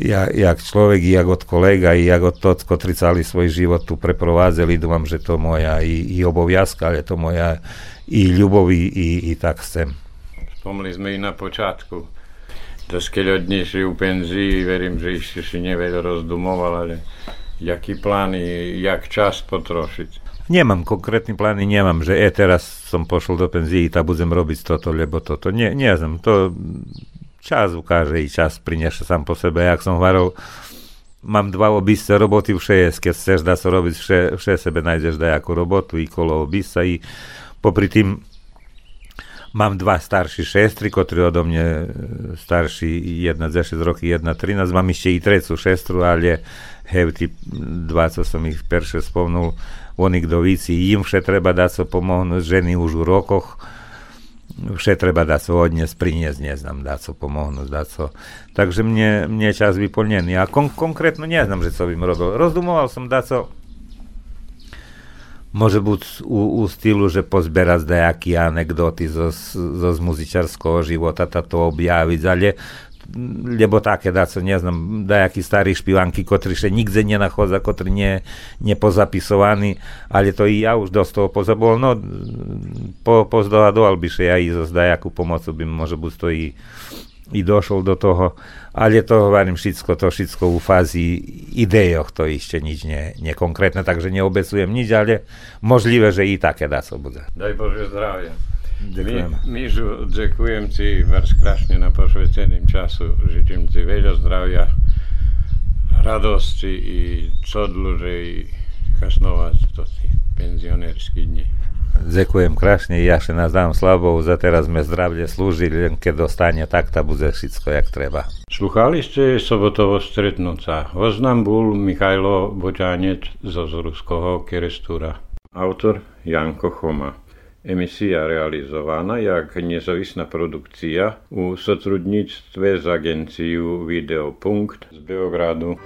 [0.00, 4.00] jak, jak človek, jak od kolega, i jak od tot, ktorí celý svoj život tu
[4.00, 7.60] preprovádzali, dúfam, že to moja i, i oboviazka, ale to moja
[8.08, 9.92] i ľubov, i, i, i tak chcem.
[10.58, 12.20] Spomli sme i na počiatku.
[12.90, 16.94] Doskedy odniesli u penzii, verím, že ešte si neveľa rozdumoval, ale
[17.62, 18.34] jaký plán
[18.80, 20.32] jak čas potrošiť.
[20.50, 24.90] Nemám konkrétny plány, nemám, že e, teraz som pošol do penzii, tak budem robiť toto,
[24.90, 25.54] lebo toto.
[25.54, 26.50] Nie, nie znam, to
[27.40, 29.64] čas ukáže i čas priniesie sám po sebe.
[29.64, 30.36] Jak som hovoril,
[31.20, 35.52] Mám dva obisce roboty vše jest, keď chceš dať robiť vše, vše sebe nájdeš dajakú
[35.52, 36.96] robotu i kolo obisa i
[37.60, 38.24] popri tým
[39.52, 41.84] mám dva starší šestri, ktorí odo mne e,
[42.40, 46.40] starší, jedna za 6 roky, jedna 13, mám ešte i trecu šestru, ale
[46.88, 47.28] hev tí
[47.84, 49.52] dva, co som ich perše spomnul,
[50.00, 53.60] oni kdo víci, im vše treba dať so pomohnúť, ženy už v rokoch,
[54.60, 58.06] vše treba dať so odnes, priniesť, neznám, dať so pomohnúť, dať so.
[58.52, 60.36] Takže mne, mne čas vyplnený.
[60.36, 62.36] A kon, konkrétno neznám, že co bym robil.
[62.36, 63.40] Rozdumoval som dať so
[65.50, 71.74] Môže byť u, u stylu, že pozberať dajaké anekdoty zo, zo z muzičarského života, to
[71.74, 72.54] objaviť, ale
[73.44, 78.12] lebo také dá co neznam, dajakí starí špivanky, ktorí še nikde nenachodza, ktorí nie,
[78.62, 79.80] nepozapisovaní,
[80.12, 81.98] ale to i ja už dosť toho pozabol, no
[83.02, 86.54] po, pozdohadoval by ja i zo dajakú pomocu by môže byť to i,
[87.34, 88.38] i došol do toho,
[88.70, 91.18] ale to hovorím všetko, to všetko u fázi
[91.58, 95.26] idejoch, to ešte nič nie, nie konkrétne, takže neobecujem nič, ale
[95.64, 97.26] možlivé, že i také dá co bude.
[97.34, 98.30] Daj Bože zdravie.
[98.80, 99.30] Ďakujem.
[99.44, 103.12] Mi, Mižu, ďakujem ti vás krásne na posveteným času.
[103.28, 104.72] Žitím ti veľa zdravia,
[106.00, 107.00] radosti i
[107.44, 108.24] co dlhšej
[109.00, 110.08] kasnovať to ti
[110.40, 111.44] penzionerskí dni.
[112.00, 116.64] Ďakujem krásne, ja še nás dám slabou, za teraz sme zdravne slúžili, len keď dostane
[116.64, 118.30] tak, to bude všetko jak treba.
[118.48, 120.88] Sluchali ste sobotovo stretnúca.
[120.96, 125.20] Oznam bol Michajlo Boťánec zo Zruského kerestúra.
[125.52, 127.18] Autor Janko Choma.
[127.64, 135.76] Emisja realizowana jak niezawisna produkcja u sotrudnictwie z agencją Videopunkt z Beogradu.